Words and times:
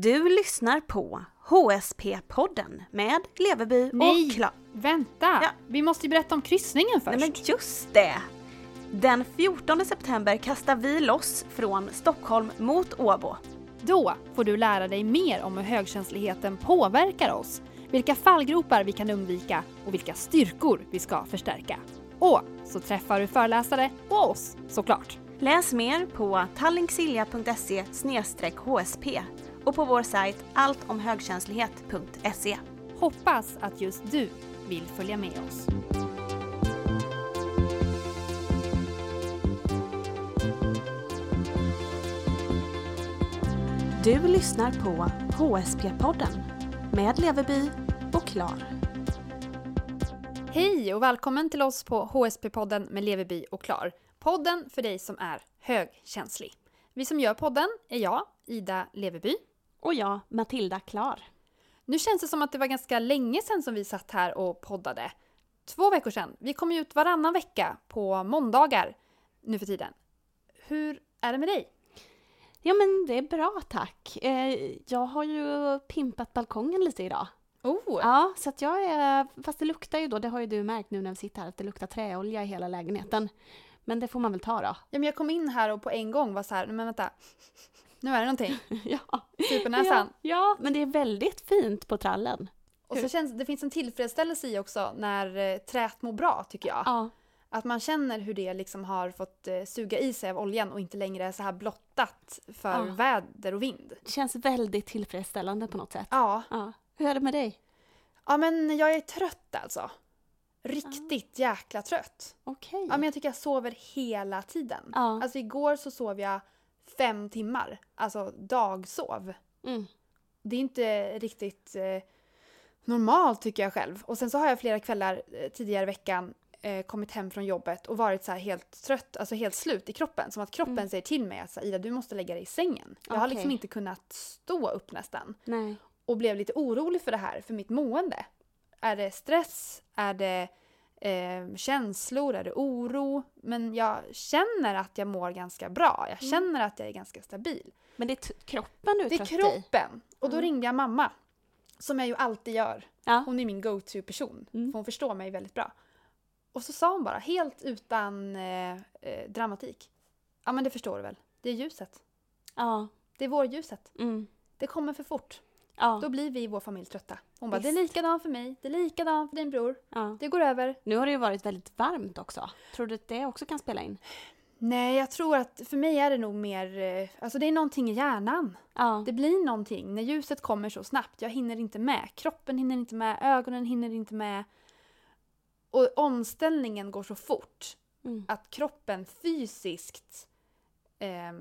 Du 0.00 0.28
lyssnar 0.28 0.80
på 0.80 1.24
HSP-podden 1.48 2.82
med 2.90 3.20
Leveby 3.36 3.90
Nej. 3.92 4.26
och 4.26 4.32
Kla... 4.32 4.52
Vänta! 4.72 5.38
Ja. 5.42 5.48
Vi 5.68 5.82
måste 5.82 6.06
ju 6.06 6.10
berätta 6.10 6.34
om 6.34 6.42
kryssningen 6.42 7.00
först. 7.00 7.18
Nej 7.18 7.32
men 7.36 7.44
just 7.44 7.94
det! 7.94 8.14
Den 8.92 9.24
14 9.36 9.84
september 9.84 10.36
kastar 10.36 10.76
vi 10.76 11.00
loss 11.00 11.46
från 11.48 11.88
Stockholm 11.92 12.50
mot 12.58 13.00
Åbo. 13.00 13.36
Då 13.82 14.14
får 14.34 14.44
du 14.44 14.56
lära 14.56 14.88
dig 14.88 15.04
mer 15.04 15.42
om 15.42 15.56
hur 15.56 15.64
högkänsligheten 15.64 16.56
påverkar 16.56 17.32
oss, 17.32 17.62
vilka 17.90 18.14
fallgropar 18.14 18.84
vi 18.84 18.92
kan 18.92 19.10
undvika 19.10 19.62
och 19.86 19.94
vilka 19.94 20.14
styrkor 20.14 20.80
vi 20.90 20.98
ska 20.98 21.24
förstärka. 21.24 21.78
Och 22.18 22.40
så 22.64 22.80
träffar 22.80 23.20
du 23.20 23.26
föreläsare 23.26 23.90
och 24.08 24.30
oss 24.30 24.56
såklart. 24.68 25.18
Läs 25.38 25.72
mer 25.72 26.06
på 26.06 26.44
tallingsilja.se 26.56 27.84
hsp 28.64 29.06
och 29.68 29.74
på 29.74 29.84
vår 29.84 30.02
sajt 30.02 30.44
alltomhögkänslighet.se. 30.54 32.58
Hoppas 32.98 33.58
att 33.60 33.80
just 33.80 34.10
du 34.10 34.28
vill 34.68 34.82
följa 34.96 35.16
med 35.16 35.40
oss. 35.48 35.66
Du 44.04 44.28
lyssnar 44.28 44.72
på 44.72 45.06
HSP-podden 45.38 46.42
med 46.92 47.18
Leveby 47.18 47.70
och 48.12 48.26
Klar. 48.26 48.64
Hej 50.52 50.94
och 50.94 51.02
välkommen 51.02 51.50
till 51.50 51.62
oss 51.62 51.84
på 51.84 52.10
HSP-podden 52.12 52.90
med 52.90 53.04
Leveby 53.04 53.44
och 53.50 53.62
Klar. 53.62 53.92
Podden 54.18 54.70
för 54.70 54.82
dig 54.82 54.98
som 54.98 55.18
är 55.18 55.42
högkänslig. 55.60 56.52
Vi 56.94 57.04
som 57.04 57.20
gör 57.20 57.34
podden 57.34 57.68
är 57.88 57.98
jag, 57.98 58.22
Ida 58.46 58.86
Leveby. 58.92 59.36
Och 59.80 59.94
jag, 59.94 60.20
Matilda 60.28 60.80
Klar. 60.80 61.22
Nu 61.84 61.98
känns 61.98 62.20
det 62.20 62.28
som 62.28 62.42
att 62.42 62.52
det 62.52 62.58
var 62.58 62.66
ganska 62.66 62.98
länge 62.98 63.42
sedan 63.42 63.62
som 63.62 63.74
vi 63.74 63.84
satt 63.84 64.10
här 64.10 64.38
och 64.38 64.60
poddade. 64.60 65.12
Två 65.64 65.90
veckor 65.90 66.10
sedan. 66.10 66.36
Vi 66.38 66.52
kommer 66.54 66.80
ut 66.80 66.94
varannan 66.94 67.32
vecka 67.32 67.76
på 67.88 68.24
måndagar 68.24 68.96
nu 69.40 69.58
för 69.58 69.66
tiden. 69.66 69.92
Hur 70.66 71.00
är 71.20 71.32
det 71.32 71.38
med 71.38 71.48
dig? 71.48 71.68
Ja 72.62 72.74
men 72.74 73.06
det 73.06 73.18
är 73.18 73.22
bra 73.22 73.60
tack. 73.68 74.18
Eh, 74.22 74.76
Jag 74.86 75.06
har 75.06 75.24
ju 75.24 75.78
pimpat 75.78 76.32
balkongen 76.32 76.80
lite 76.84 77.02
idag. 77.02 77.26
Oh! 77.62 78.00
Ja, 78.02 78.34
så 78.36 78.48
att 78.48 78.62
jag 78.62 78.84
är, 78.84 79.26
fast 79.42 79.58
det 79.58 79.64
luktar 79.64 79.98
ju 79.98 80.08
då, 80.08 80.18
det 80.18 80.28
har 80.28 80.40
ju 80.40 80.46
du 80.46 80.62
märkt 80.62 80.90
nu 80.90 81.02
när 81.02 81.10
vi 81.10 81.16
sitter 81.16 81.40
här, 81.40 81.48
att 81.48 81.56
det 81.56 81.64
luktar 81.64 81.86
träolja 81.86 82.42
i 82.42 82.46
hela 82.46 82.68
lägenheten. 82.68 83.28
Men 83.84 84.00
det 84.00 84.08
får 84.08 84.20
man 84.20 84.32
väl 84.32 84.40
ta 84.40 84.60
då. 84.60 84.76
Ja, 84.90 84.98
men 84.98 85.02
jag 85.02 85.14
kom 85.14 85.30
in 85.30 85.48
här 85.48 85.68
och 85.72 85.82
på 85.82 85.90
en 85.90 86.10
gång 86.10 86.34
var 86.34 86.42
så 86.42 86.54
här, 86.54 86.66
men 86.66 86.86
vänta. 86.86 87.10
Nu 88.00 88.10
är 88.10 88.18
det 88.20 88.24
någonting. 88.26 88.56
Ja, 88.84 89.20
Supernäsan. 89.48 90.12
ja, 90.20 90.36
ja, 90.36 90.56
men 90.60 90.72
det 90.72 90.82
är 90.82 90.86
väldigt 90.86 91.40
fint 91.48 91.88
på 91.88 91.96
trallen. 91.96 92.50
Och 92.86 92.96
så 92.98 93.08
känns 93.08 93.32
det 93.38 93.44
finns 93.44 93.62
en 93.62 93.70
tillfredsställelse 93.70 94.48
i 94.48 94.58
också 94.58 94.92
när 94.96 95.36
eh, 95.36 95.58
träet 95.58 96.02
mår 96.02 96.12
bra 96.12 96.44
tycker 96.48 96.68
jag. 96.68 96.82
Ja, 96.86 97.08
Att 97.48 97.64
man 97.64 97.80
känner 97.80 98.18
hur 98.18 98.34
det 98.34 98.54
liksom 98.54 98.84
har 98.84 99.10
fått 99.10 99.48
eh, 99.48 99.64
suga 99.64 99.98
i 99.98 100.12
sig 100.12 100.30
av 100.30 100.38
oljan 100.38 100.72
och 100.72 100.80
inte 100.80 100.96
längre 100.96 101.24
är 101.24 101.32
så 101.32 101.42
här 101.42 101.52
blottat 101.52 102.38
för 102.54 102.68
Ja. 102.72 102.82
väder 102.82 103.54
och 103.54 103.62
vind. 103.62 103.92
det 104.04 104.10
känns 104.10 104.34
väldigt 104.36 104.86
tillfredsställande 104.86 105.66
på 105.66 105.76
något 105.76 105.92
sätt. 105.92 106.08
Ja. 106.10 106.42
Ja. 106.50 106.72
Hur 106.96 107.08
är 107.08 107.14
det 107.14 107.20
med 107.20 107.34
dig? 107.34 107.58
ja, 108.26 108.36
men 108.36 108.76
jag 108.76 108.94
är 108.94 109.00
trött 109.00 109.54
alltså. 109.62 109.90
Riktigt 110.62 111.38
jäkla 111.38 111.82
trött. 111.82 112.36
Okej. 112.44 112.80
Ja, 112.90 112.96
men 112.96 113.02
jag 113.02 113.14
tycker 113.14 113.28
jag 113.28 113.36
sover 113.36 113.74
hela 113.94 114.42
tiden. 114.42 114.92
Ja. 114.94 115.22
Alltså 115.22 115.38
igår 115.38 115.76
så 115.76 115.90
sov 115.90 116.20
jag 116.20 116.40
fem 116.90 117.30
timmar. 117.30 117.78
Alltså 117.94 118.32
dagsov. 118.38 119.32
Mm. 119.64 119.86
Det 120.42 120.56
är 120.56 120.60
inte 120.60 121.18
riktigt 121.18 121.76
eh, 121.76 122.02
normalt 122.84 123.42
tycker 123.42 123.62
jag 123.62 123.72
själv. 123.72 124.02
Och 124.04 124.18
sen 124.18 124.30
så 124.30 124.38
har 124.38 124.48
jag 124.48 124.60
flera 124.60 124.80
kvällar 124.80 125.22
eh, 125.32 125.48
tidigare 125.48 125.82
i 125.82 125.86
veckan 125.86 126.34
eh, 126.62 126.82
kommit 126.82 127.10
hem 127.10 127.30
från 127.30 127.44
jobbet 127.46 127.86
och 127.86 127.96
varit 127.96 128.24
så 128.24 128.32
här 128.32 128.38
helt 128.38 128.82
trött, 128.82 129.16
alltså 129.16 129.34
helt 129.34 129.54
slut 129.54 129.88
i 129.88 129.92
kroppen. 129.92 130.30
Som 130.32 130.42
att 130.42 130.50
kroppen 130.50 130.78
Mm. 130.78 130.88
säger 130.88 131.02
till 131.02 131.24
mig 131.24 131.38
att 131.40 131.50
så 131.50 131.60
Ida 131.60 131.78
du 131.78 131.90
måste 131.90 132.14
lägga 132.14 132.34
dig 132.34 132.42
i 132.42 132.46
sängen. 132.46 132.96
Jag 133.08 133.14
har 133.16 133.28
liksom 133.28 133.50
inte 133.50 133.66
kunnat 133.66 134.12
stå 134.12 134.70
upp 134.70 134.92
nästan. 134.92 135.34
Nej. 135.44 135.74
Och 136.04 136.16
blev 136.16 136.36
lite 136.36 136.52
orolig 136.54 137.02
för 137.02 137.10
det 137.10 137.16
här, 137.16 137.40
för 137.40 137.54
mitt 137.54 137.68
mående. 137.70 138.26
Är 138.80 138.96
det 138.96 139.10
stress? 139.10 139.82
Är 139.94 140.14
det 140.14 140.48
eh, 141.00 141.54
känslor? 141.56 142.34
Är 142.34 142.44
det 142.44 142.52
oro? 142.52 143.22
Men 143.34 143.74
jag 143.74 143.98
känner 144.12 144.74
att 144.74 144.98
jag 144.98 145.08
mår 145.08 145.30
ganska 145.30 145.68
bra. 145.68 146.06
Jag 146.08 146.22
Mm. 146.22 146.30
känner 146.30 146.66
att 146.66 146.78
jag 146.78 146.88
är 146.88 146.92
ganska 146.92 147.22
stabil. 147.22 147.72
Men 147.96 148.08
det 148.08 148.12
är 148.28 148.32
kroppen 148.44 148.94
du 148.98 149.04
är 149.04 149.08
Det 149.08 149.20
är 149.20 149.24
kroppen! 149.26 150.00
Och 150.18 150.30
då 150.30 150.36
Mm. 150.36 150.42
ringde 150.42 150.66
jag 150.66 150.74
mamma. 150.74 151.10
Som 151.78 151.98
jag 151.98 152.08
ju 152.08 152.14
alltid 152.14 152.54
gör. 152.54 152.86
Ja. 153.04 153.22
Hon 153.26 153.40
är 153.40 153.44
min 153.44 153.60
go-to-person. 153.60 154.46
Mm. 154.52 154.72
För 154.72 154.78
hon 154.78 154.84
förstår 154.84 155.14
mig 155.14 155.30
väldigt 155.30 155.54
bra. 155.54 155.72
Och 156.52 156.62
så 156.62 156.72
sa 156.72 156.92
hon 156.92 157.04
bara, 157.04 157.18
helt 157.18 157.62
utan 157.62 158.36
eh, 158.36 158.72
eh, 159.00 159.28
dramatik. 159.28 159.90
Ja 160.44 160.52
men 160.52 160.64
det 160.64 160.70
förstår 160.70 160.96
du 160.96 161.02
väl. 161.02 161.16
Det 161.40 161.50
är 161.50 161.54
ljuset. 161.54 162.02
Ja. 162.54 162.88
Det 163.18 163.24
är 163.24 163.28
vårljuset. 163.28 163.92
Mm. 163.98 164.26
Det 164.56 164.66
kommer 164.66 164.92
för 164.92 165.04
fort. 165.04 165.40
Ja. 165.78 165.98
Då 166.02 166.08
blir 166.08 166.30
vi 166.30 166.40
i 166.42 166.46
vår 166.46 166.60
familj 166.60 166.86
trötta. 166.86 167.18
Hon 167.40 167.50
bara, 167.50 167.60
det 167.60 167.68
är 167.68 167.72
likadant 167.72 168.22
för 168.22 168.28
mig. 168.28 168.54
Det 168.62 168.68
är 168.68 168.72
likadant 168.72 169.30
för 169.30 169.36
din 169.36 169.50
bror. 169.50 169.76
ja. 169.88 170.16
Det 170.20 170.28
går 170.28 170.40
över. 170.40 170.74
Nu 170.84 170.96
har 170.96 171.06
det 171.06 171.12
ju 171.12 171.18
varit 171.18 171.46
väldigt 171.46 171.78
varmt 171.78 172.18
också. 172.18 172.50
Tror 172.74 172.86
du 172.86 172.94
att 172.94 173.08
det 173.08 173.26
också 173.26 173.46
kan 173.46 173.58
spela 173.58 173.82
in? 173.82 173.98
Nej, 174.58 174.96
jag 174.96 175.10
tror 175.10 175.36
att 175.36 175.62
för 175.68 175.76
mig 175.76 175.98
är 175.98 176.10
det 176.10 176.18
nog 176.18 176.34
mer, 176.34 176.78
eh, 176.78 177.08
alltså 177.18 177.38
det 177.38 177.46
är 177.46 177.52
någonting 177.52 177.90
i 177.90 177.92
hjärnan. 177.92 178.56
Ja. 178.74 179.02
Det 179.06 179.12
blir 179.12 179.44
någonting 179.46 179.94
när 179.94 180.02
ljuset 180.02 180.40
kommer 180.40 180.68
så 180.68 180.84
snabbt. 180.84 181.22
Jag 181.22 181.30
hinner 181.30 181.56
inte 181.56 181.78
med. 181.78 182.08
Kroppen 182.14 182.58
hinner 182.58 182.74
inte 182.74 182.94
med. 182.94 183.18
Ögonen 183.22 183.64
hinner 183.64 183.90
inte 183.90 184.14
med. 184.14 184.44
Och 185.70 185.88
omställningen 185.98 186.90
går 186.90 187.02
så 187.02 187.14
fort 187.14 187.76
Mm. 188.04 188.24
att 188.28 188.50
kroppen 188.50 189.06
fysiskt 189.06 190.28
eh, 190.98 191.32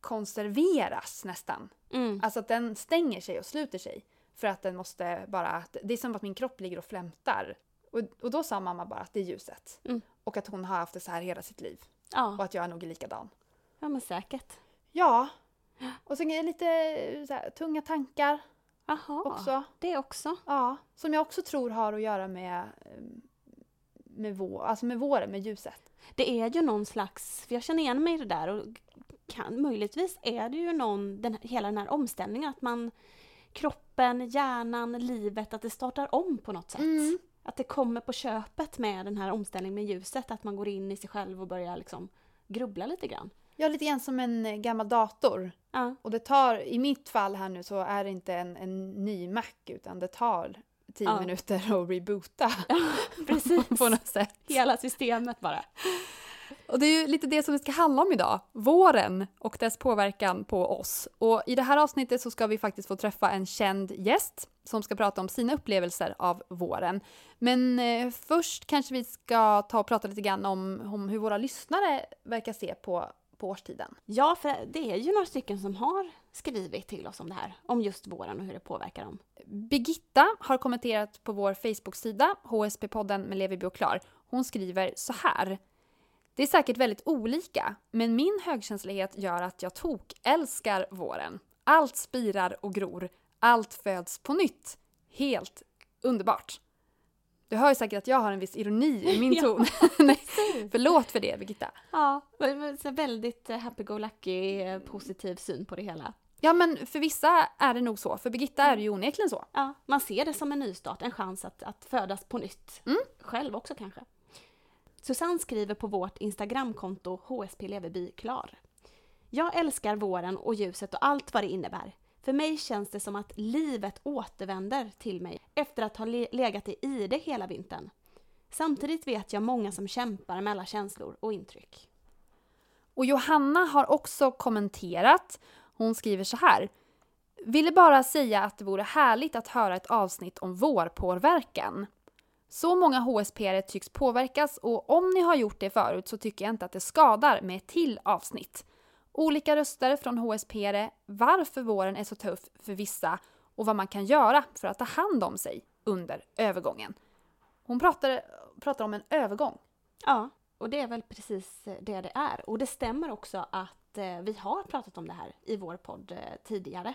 konserveras 0.00 1.24
nästan. 1.24 1.68
Mm. 1.90 2.20
Alltså 2.22 2.40
att 2.40 2.48
den 2.48 2.76
stänger 2.76 3.20
sig 3.20 3.38
och 3.38 3.46
sluter 3.46 3.78
sig. 3.78 4.04
För 4.34 4.46
att 4.48 4.62
den 4.62 4.76
måste 4.76 5.24
bara... 5.28 5.64
Det 5.82 5.94
är 5.94 5.98
som 5.98 6.16
att 6.16 6.22
min 6.22 6.34
kropp 6.34 6.60
ligger 6.60 6.78
och 6.78 6.84
flämtar. 6.84 7.54
Och, 7.90 8.00
och 8.20 8.30
då 8.30 8.42
sa 8.42 8.60
mamma 8.60 8.84
bara 8.86 9.00
att 9.00 9.12
det 9.12 9.20
är 9.20 9.24
ljuset. 9.24 9.80
Mm. 9.84 10.00
Och 10.24 10.36
att 10.36 10.46
hon 10.46 10.64
har 10.64 10.76
haft 10.76 10.94
det 10.94 11.00
så 11.00 11.10
här 11.10 11.22
hela 11.22 11.42
sitt 11.42 11.60
liv. 11.60 11.78
Och 11.82 12.08
Ja. 12.12 12.44
att 12.44 12.54
jag 12.54 12.64
är 12.64 12.68
nog 12.68 12.82
likadan. 12.82 13.28
ja, 13.78 13.88
men 13.88 14.00
säkert. 14.00 14.52
Ja. 14.92 15.28
Och 16.04 16.16
det 16.16 16.42
lite 16.42 16.66
eh, 16.66 17.26
så 17.26 17.34
här, 17.34 17.50
tunga 17.50 17.82
tankar 17.82 18.40
Jaha. 18.86 19.22
också. 19.24 19.62
Det 19.78 19.98
också. 19.98 20.36
Ja. 20.46 20.76
Som 20.94 21.14
jag 21.14 21.20
också 21.20 21.42
tror 21.42 21.70
har 21.70 21.92
att 21.92 22.00
göra 22.02 22.28
med, 22.28 22.60
eh, 22.60 23.02
med, 23.94 24.36
vår, 24.36 24.64
alltså 24.64 24.86
med 24.86 24.98
våren, 24.98 25.30
med 25.30 25.40
ljuset. 25.40 25.90
Det 26.14 26.30
är 26.40 26.50
ju 26.50 26.62
någon 26.62 26.86
slags, 26.86 27.46
för 27.46 27.54
jag 27.54 27.62
känner 27.62 27.82
igen 27.82 28.02
mig 28.02 28.14
i 28.14 28.18
det 28.18 28.24
där 28.24 28.48
och 28.48 28.64
kan, 29.28 29.62
möjligtvis 29.62 30.18
är 30.22 30.48
det 30.48 30.56
ju 30.56 30.72
någon, 30.72 31.20
den, 31.22 31.38
hela 31.42 31.68
den 31.68 31.78
här 31.78 31.88
omställningen 31.90 32.50
att 32.50 32.62
man 32.62 32.90
kroppen, 33.52 34.28
hjärnan, 34.28 34.92
livet, 34.92 35.54
att 35.54 35.62
det 35.62 35.70
startar 35.70 36.14
om 36.14 36.38
på 36.38 36.52
något 36.52 36.70
sätt. 36.70 36.80
Mm. 36.80 37.18
Att 37.42 37.56
det 37.56 37.64
kommer 37.64 38.00
på 38.00 38.12
köpet 38.12 38.78
med 38.78 39.06
den 39.06 39.16
här 39.18 39.30
omställningen 39.32 39.74
med 39.74 39.84
ljuset, 39.84 40.30
att 40.30 40.44
man 40.44 40.56
går 40.56 40.68
in 40.68 40.92
i 40.92 40.96
sig 40.96 41.08
själv 41.08 41.40
och 41.40 41.46
börjar 41.46 41.76
liksom 41.76 42.08
grubbla 42.46 42.86
lite 42.86 43.06
grann. 43.06 43.30
Är 43.56 43.68
lite 43.68 43.84
grann 43.84 44.00
som 44.00 44.20
en 44.20 44.46
eh, 44.46 44.56
gammal 44.56 44.88
dator. 44.88 45.52
Ja, 45.70 45.94
Och 46.02 46.10
det 46.10 46.18
tar, 46.18 46.60
i 46.66 46.78
mitt 46.78 47.08
fall 47.08 47.34
här 47.34 47.48
nu 47.48 47.62
så 47.62 47.80
är 47.80 48.04
det 48.04 48.10
inte 48.10 48.34
en, 48.34 48.56
en 48.56 48.90
ny 49.04 49.28
Mac 49.28 49.44
utan 49.66 49.98
det 49.98 50.08
tar 50.08 50.62
tio 50.94 51.04
Ja. 51.08 51.20
minuter 51.20 51.56
att 51.56 51.90
reboota 51.90 52.50
precis. 53.26 53.68
på 53.78 53.88
något 53.88 54.06
sätt. 54.06 54.34
Hela 54.48 54.76
systemet 54.76 55.40
bara. 55.40 55.64
Och 56.68 56.78
det 56.78 56.86
är 56.86 57.00
ju 57.00 57.06
lite 57.06 57.26
det 57.26 57.42
som 57.42 57.52
det 57.52 57.58
ska 57.58 57.72
handla 57.72 58.02
om 58.02 58.12
idag. 58.12 58.40
Våren 58.52 59.26
och 59.38 59.56
dess 59.60 59.76
påverkan 59.76 60.44
på 60.44 60.66
oss. 60.66 61.08
Och 61.18 61.42
i 61.46 61.54
det 61.54 61.62
här 61.62 61.76
avsnittet 61.76 62.20
så 62.20 62.30
ska 62.30 62.46
vi 62.46 62.58
faktiskt 62.58 62.88
få 62.88 62.96
träffa 62.96 63.30
en 63.30 63.46
känd 63.46 63.92
gäst 63.92 64.48
som 64.64 64.82
ska 64.82 64.94
prata 64.94 65.20
om 65.20 65.28
sina 65.28 65.54
upplevelser 65.54 66.14
av 66.18 66.42
våren. 66.48 67.00
Men 67.38 67.78
eh, 67.78 68.10
först 68.10 68.66
kanske 68.66 68.94
vi 68.94 69.04
ska 69.04 69.62
ta 69.62 69.80
och 69.80 69.86
prata 69.86 70.08
lite 70.08 70.20
grann 70.20 70.44
om, 70.44 70.82
om 70.94 71.08
hur 71.08 71.18
våra 71.18 71.38
lyssnare 71.38 72.06
verkar 72.22 72.52
se 72.52 72.74
på, 72.74 73.12
på 73.36 73.48
årstiden. 73.48 73.94
Ja, 74.04 74.36
för 74.40 74.54
det 74.66 74.92
är 74.92 74.96
ju 74.96 75.12
några 75.12 75.26
stycken 75.26 75.58
som 75.58 75.74
har 75.76 76.10
skrivit 76.32 76.86
till 76.86 77.06
oss 77.06 77.20
om 77.20 77.28
det 77.28 77.34
här, 77.34 77.54
om 77.66 77.80
just 77.80 78.06
våren 78.06 78.40
och 78.40 78.46
hur 78.46 78.52
det 78.52 78.60
påverkar 78.60 79.04
dem. 79.04 79.18
Birgitta 79.46 80.26
har 80.40 80.58
kommenterat 80.58 81.24
på 81.24 81.32
vår 81.32 81.54
Facebook-sida, 81.54 82.34
HSP-podden 82.42 83.28
med 83.28 83.38
Levi 83.38 83.70
Klar. 83.74 84.00
Hon 84.30 84.44
skriver 84.44 84.92
så 84.96 85.12
här. 85.12 85.58
Det 86.38 86.42
är 86.42 86.46
säkert 86.46 86.76
väldigt 86.76 87.02
olika, 87.04 87.74
men 87.90 88.16
min 88.16 88.38
högkänslighet 88.44 89.18
gör 89.18 89.42
att 89.42 89.62
jag 89.62 89.74
tok 89.74 90.12
älskar 90.22 90.86
våren. 90.90 91.38
Allt 91.64 91.96
spirar 91.96 92.56
och 92.64 92.74
gror. 92.74 93.08
Allt 93.38 93.74
föds 93.74 94.18
på 94.18 94.34
nytt. 94.34 94.78
Helt 95.10 95.62
underbart. 96.02 96.60
Du 97.48 97.56
hör 97.56 97.68
ju 97.68 97.74
säkert 97.74 97.98
att 97.98 98.06
jag 98.06 98.20
har 98.20 98.32
en 98.32 98.38
viss 98.38 98.56
ironi 98.56 99.14
i 99.14 99.20
min 99.20 99.40
ton. 99.40 99.66
Nej, 99.98 100.20
Förlåt 100.72 101.10
för 101.10 101.20
det, 101.20 101.38
Birgitta. 101.38 101.70
Ja, 101.92 102.20
men- 102.38 102.58
men 102.60 102.76
så 102.76 102.90
väldigt 102.90 103.50
eh, 103.50 103.58
happy-go-lucky, 103.58 104.60
eh, 104.62 104.78
positiv 104.78 105.36
syn 105.36 105.64
på 105.64 105.76
det 105.76 105.82
hela. 105.82 106.12
Ja 106.40 106.52
men 106.52 106.86
för 106.86 106.98
vissa 106.98 107.48
är 107.58 107.74
det 107.74 107.80
nog 107.80 107.98
så, 107.98 108.18
för 108.18 108.30
Birgitta 108.30 108.62
är 108.62 108.76
det 108.76 108.82
ju 108.82 108.88
onekligen 108.90 109.30
så. 109.30 109.44
Ja, 109.52 109.74
man 109.86 110.00
ser 110.00 110.24
det 110.24 110.34
som 110.34 110.52
en 110.52 110.58
nystart, 110.58 111.02
en 111.02 111.10
chans 111.10 111.44
att, 111.44 111.62
att 111.62 111.84
födas 111.84 112.24
på 112.24 112.38
nytt. 112.38 112.82
Mm. 112.86 112.98
Själv 113.20 113.56
också 113.56 113.74
kanske. 113.74 114.00
Susanne 115.02 115.38
skriver 115.38 115.74
på 115.74 115.86
vårt 115.86 116.18
Instagramkonto 116.18 117.20
HSP 117.24 117.68
Leverby 117.68 118.10
Klar. 118.10 118.58
Jag 119.30 119.56
älskar 119.56 119.96
våren 119.96 120.36
och 120.36 120.54
ljuset 120.54 120.94
och 120.94 121.04
allt 121.04 121.34
vad 121.34 121.42
det 121.42 121.48
innebär. 121.48 121.96
För 122.22 122.32
mig 122.32 122.56
känns 122.56 122.90
det 122.90 123.00
som 123.00 123.16
att 123.16 123.32
livet 123.38 124.00
återvänder 124.02 124.90
till 124.98 125.20
mig 125.20 125.40
efter 125.54 125.82
att 125.82 125.96
ha 125.96 126.04
legat 126.32 126.68
i 126.68 126.76
ide 126.82 127.16
hela 127.16 127.46
vintern. 127.46 127.90
Samtidigt 128.50 129.06
vet 129.06 129.32
jag 129.32 129.42
många 129.42 129.72
som 129.72 129.88
kämpar 129.88 130.40
med 130.40 130.50
alla 130.50 130.64
känslor 130.64 131.16
och 131.20 131.32
intryck. 131.32 131.88
Och 132.94 133.04
Johanna 133.04 133.60
har 133.60 133.90
också 133.90 134.30
kommenterat. 134.30 135.40
Hon 135.74 135.94
skriver 135.94 136.24
så 136.24 136.36
här. 136.36 136.68
Ville 137.46 137.72
bara 137.72 138.02
säga 138.02 138.44
att 138.44 138.58
det 138.58 138.64
vore 138.64 138.82
härligt 138.82 139.36
att 139.36 139.48
höra 139.48 139.76
ett 139.76 139.86
avsnitt 139.86 140.38
om 140.38 140.54
vårpåverkan. 140.54 141.86
Så 142.48 142.76
många 142.76 142.98
HSP 142.98 143.62
tycks 143.62 143.88
påverkas 143.88 144.58
och 144.62 144.90
om 144.90 145.10
ni 145.10 145.20
har 145.20 145.34
gjort 145.34 145.60
det 145.60 145.70
förut 145.70 146.08
så 146.08 146.16
tycker 146.16 146.44
jag 146.44 146.52
inte 146.52 146.64
att 146.64 146.72
det 146.72 146.80
skadar 146.80 147.40
med 147.40 147.56
ett 147.56 147.66
till 147.66 148.00
avsnitt. 148.02 148.66
Olika 149.12 149.56
röster 149.56 149.96
från 149.96 150.18
HSP, 150.18 150.54
varför 151.06 151.62
våren 151.62 151.96
är 151.96 152.04
så 152.04 152.14
tuff 152.14 152.40
för 152.60 152.74
vissa 152.74 153.18
och 153.54 153.66
vad 153.66 153.76
man 153.76 153.86
kan 153.86 154.04
göra 154.04 154.44
för 154.54 154.68
att 154.68 154.78
ta 154.78 154.84
hand 154.84 155.24
om 155.24 155.38
sig 155.38 155.64
under 155.84 156.24
övergången. 156.36 156.94
Hon 157.62 157.78
pratar, 157.78 158.20
pratar 158.60 158.84
om 158.84 158.94
en 158.94 159.02
övergång. 159.10 159.58
Ja, 160.06 160.28
och 160.58 160.70
det 160.70 160.80
är 160.80 160.86
väl 160.86 161.02
precis 161.02 161.66
eh, 161.66 161.76
det 161.80 162.00
det 162.00 162.12
är. 162.14 162.50
Och 162.50 162.58
det 162.58 162.66
stämmer 162.66 163.10
också 163.10 163.46
att 163.50 163.98
eh, 163.98 164.20
vi 164.20 164.32
har 164.32 164.62
pratat 164.62 164.98
om 164.98 165.08
det 165.08 165.14
här 165.14 165.36
i 165.42 165.56
vår 165.56 165.76
podd 165.76 166.12
eh, 166.12 166.18
tidigare. 166.44 166.94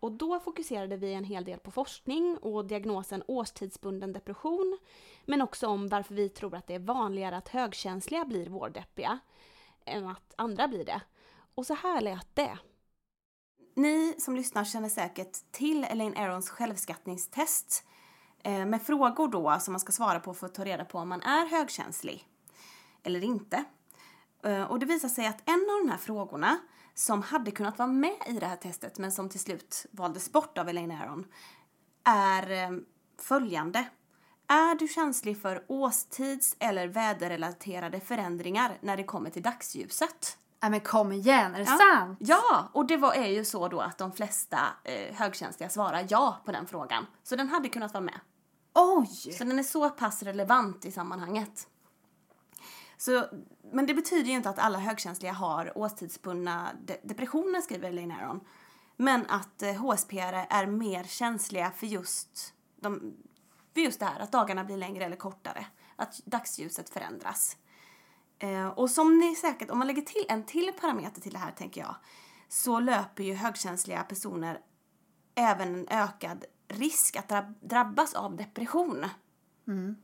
Och 0.00 0.12
då 0.12 0.40
fokuserade 0.40 0.96
vi 0.96 1.12
en 1.12 1.24
hel 1.24 1.44
del 1.44 1.58
på 1.58 1.70
forskning 1.70 2.38
och 2.38 2.66
diagnosen 2.66 3.22
årstidsbunden 3.26 4.12
depression, 4.12 4.78
men 5.24 5.42
också 5.42 5.66
om 5.66 5.88
varför 5.88 6.14
vi 6.14 6.28
tror 6.28 6.54
att 6.54 6.66
det 6.66 6.74
är 6.74 6.78
vanligare 6.78 7.36
att 7.36 7.48
högkänsliga 7.48 8.24
blir 8.24 8.48
vårdeppiga 8.48 9.18
än 9.84 10.06
att 10.06 10.34
andra 10.36 10.68
blir 10.68 10.84
det. 10.84 11.00
Och 11.54 11.66
så 11.66 11.74
här 11.74 12.00
lät 12.00 12.34
det. 12.34 12.58
Ni 13.74 14.14
som 14.18 14.36
lyssnar 14.36 14.64
känner 14.64 14.88
säkert 14.88 15.32
till 15.50 15.84
Elaine 15.84 16.16
Arons 16.16 16.50
självskattningstest 16.50 17.84
eh, 18.44 18.66
med 18.66 18.82
frågor 18.82 19.28
då 19.28 19.56
som 19.60 19.72
man 19.72 19.80
ska 19.80 19.92
svara 19.92 20.20
på 20.20 20.34
för 20.34 20.46
att 20.46 20.54
ta 20.54 20.64
reda 20.64 20.84
på 20.84 20.98
om 20.98 21.08
man 21.08 21.22
är 21.22 21.46
högkänslig 21.46 22.28
eller 23.02 23.24
inte. 23.24 23.64
Eh, 24.42 24.62
och 24.62 24.78
det 24.78 24.86
visar 24.86 25.08
sig 25.08 25.26
att 25.26 25.48
en 25.48 25.66
av 25.70 25.86
de 25.86 25.90
här 25.90 25.98
frågorna 25.98 26.58
som 26.98 27.22
hade 27.22 27.50
kunnat 27.50 27.78
vara 27.78 27.88
med 27.88 28.16
i 28.26 28.32
det 28.32 28.46
här 28.46 28.56
testet 28.56 28.98
men 28.98 29.12
som 29.12 29.28
till 29.28 29.40
slut 29.40 29.86
valdes 29.90 30.32
bort 30.32 30.58
av 30.58 30.68
Elaine 30.68 30.90
Aron 30.92 31.26
är 32.04 32.50
eh, 32.50 32.70
följande. 33.20 33.84
Är 34.48 34.74
du 34.74 34.88
känslig 34.88 35.42
för 35.42 35.64
årstids 35.68 36.56
eller 36.58 36.88
väderrelaterade 36.88 38.00
förändringar 38.00 38.78
när 38.80 38.96
det 38.96 39.04
kommer 39.04 39.30
till 39.30 39.42
dagsljuset? 39.42 40.38
Nej 40.62 40.70
men 40.70 40.80
kom 40.80 41.12
igen, 41.12 41.54
är 41.54 41.58
det 41.58 41.64
Ja. 41.70 41.78
sant? 41.96 42.18
Ja, 42.20 42.68
och 42.72 42.86
det 42.86 42.96
var, 42.96 43.12
är 43.14 43.26
ju 43.26 43.44
så 43.44 43.68
då 43.68 43.80
att 43.80 43.98
de 43.98 44.12
flesta 44.12 44.58
eh, 44.84 45.14
högkänsliga 45.14 45.70
svarar 45.70 46.06
ja 46.08 46.40
på 46.44 46.52
den 46.52 46.66
frågan. 46.66 47.06
Så 47.22 47.36
den 47.36 47.48
hade 47.48 47.68
kunnat 47.68 47.92
vara 47.94 48.04
med. 48.04 48.20
Oj! 48.74 49.32
Så 49.32 49.44
den 49.44 49.58
är 49.58 49.62
så 49.62 49.90
pass 49.90 50.22
relevant 50.22 50.84
i 50.84 50.92
sammanhanget. 50.92 51.68
Så, 52.96 53.26
men 53.72 53.86
det 53.86 53.94
betyder 53.94 54.28
ju 54.28 54.36
inte 54.36 54.48
att 54.50 54.58
alla 54.58 54.78
högkänsliga 54.78 55.32
har 55.32 55.78
årstidsbundna 55.78 56.68
de- 56.84 56.98
depressioner, 57.02 57.60
skriver 57.60 57.88
Elaine 57.88 58.12
Aron. 58.12 58.40
Men 58.96 59.26
att 59.28 59.62
eh, 59.62 59.74
HSP 59.74 60.18
är 60.18 60.66
mer 60.66 61.04
känsliga 61.04 61.70
för 61.70 61.86
just, 61.86 62.54
de, 62.76 63.16
för 63.74 63.80
just 63.80 64.00
det 64.00 64.06
här 64.06 64.20
att 64.20 64.32
dagarna 64.32 64.64
blir 64.64 64.76
längre 64.76 65.04
eller 65.04 65.16
kortare. 65.16 65.66
Att 65.96 66.20
dagsljuset 66.24 66.90
förändras. 66.90 67.56
Eh, 68.38 68.68
och 68.68 68.90
som 68.90 69.18
ni 69.18 69.36
säkert, 69.36 69.70
om 69.70 69.78
man 69.78 69.86
lägger 69.86 70.02
till 70.02 70.26
en 70.28 70.44
till 70.44 70.72
parameter 70.80 71.20
till 71.20 71.32
det 71.32 71.38
här 71.38 71.52
tänker 71.52 71.80
jag, 71.80 71.96
så 72.48 72.80
löper 72.80 73.24
ju 73.24 73.34
högkänsliga 73.34 74.02
personer 74.02 74.60
även 75.34 75.74
en 75.74 75.88
ökad 75.88 76.44
risk 76.68 77.16
att 77.16 77.60
drabbas 77.60 78.14
av 78.14 78.36
depression. 78.36 79.06
Mm. 79.68 79.96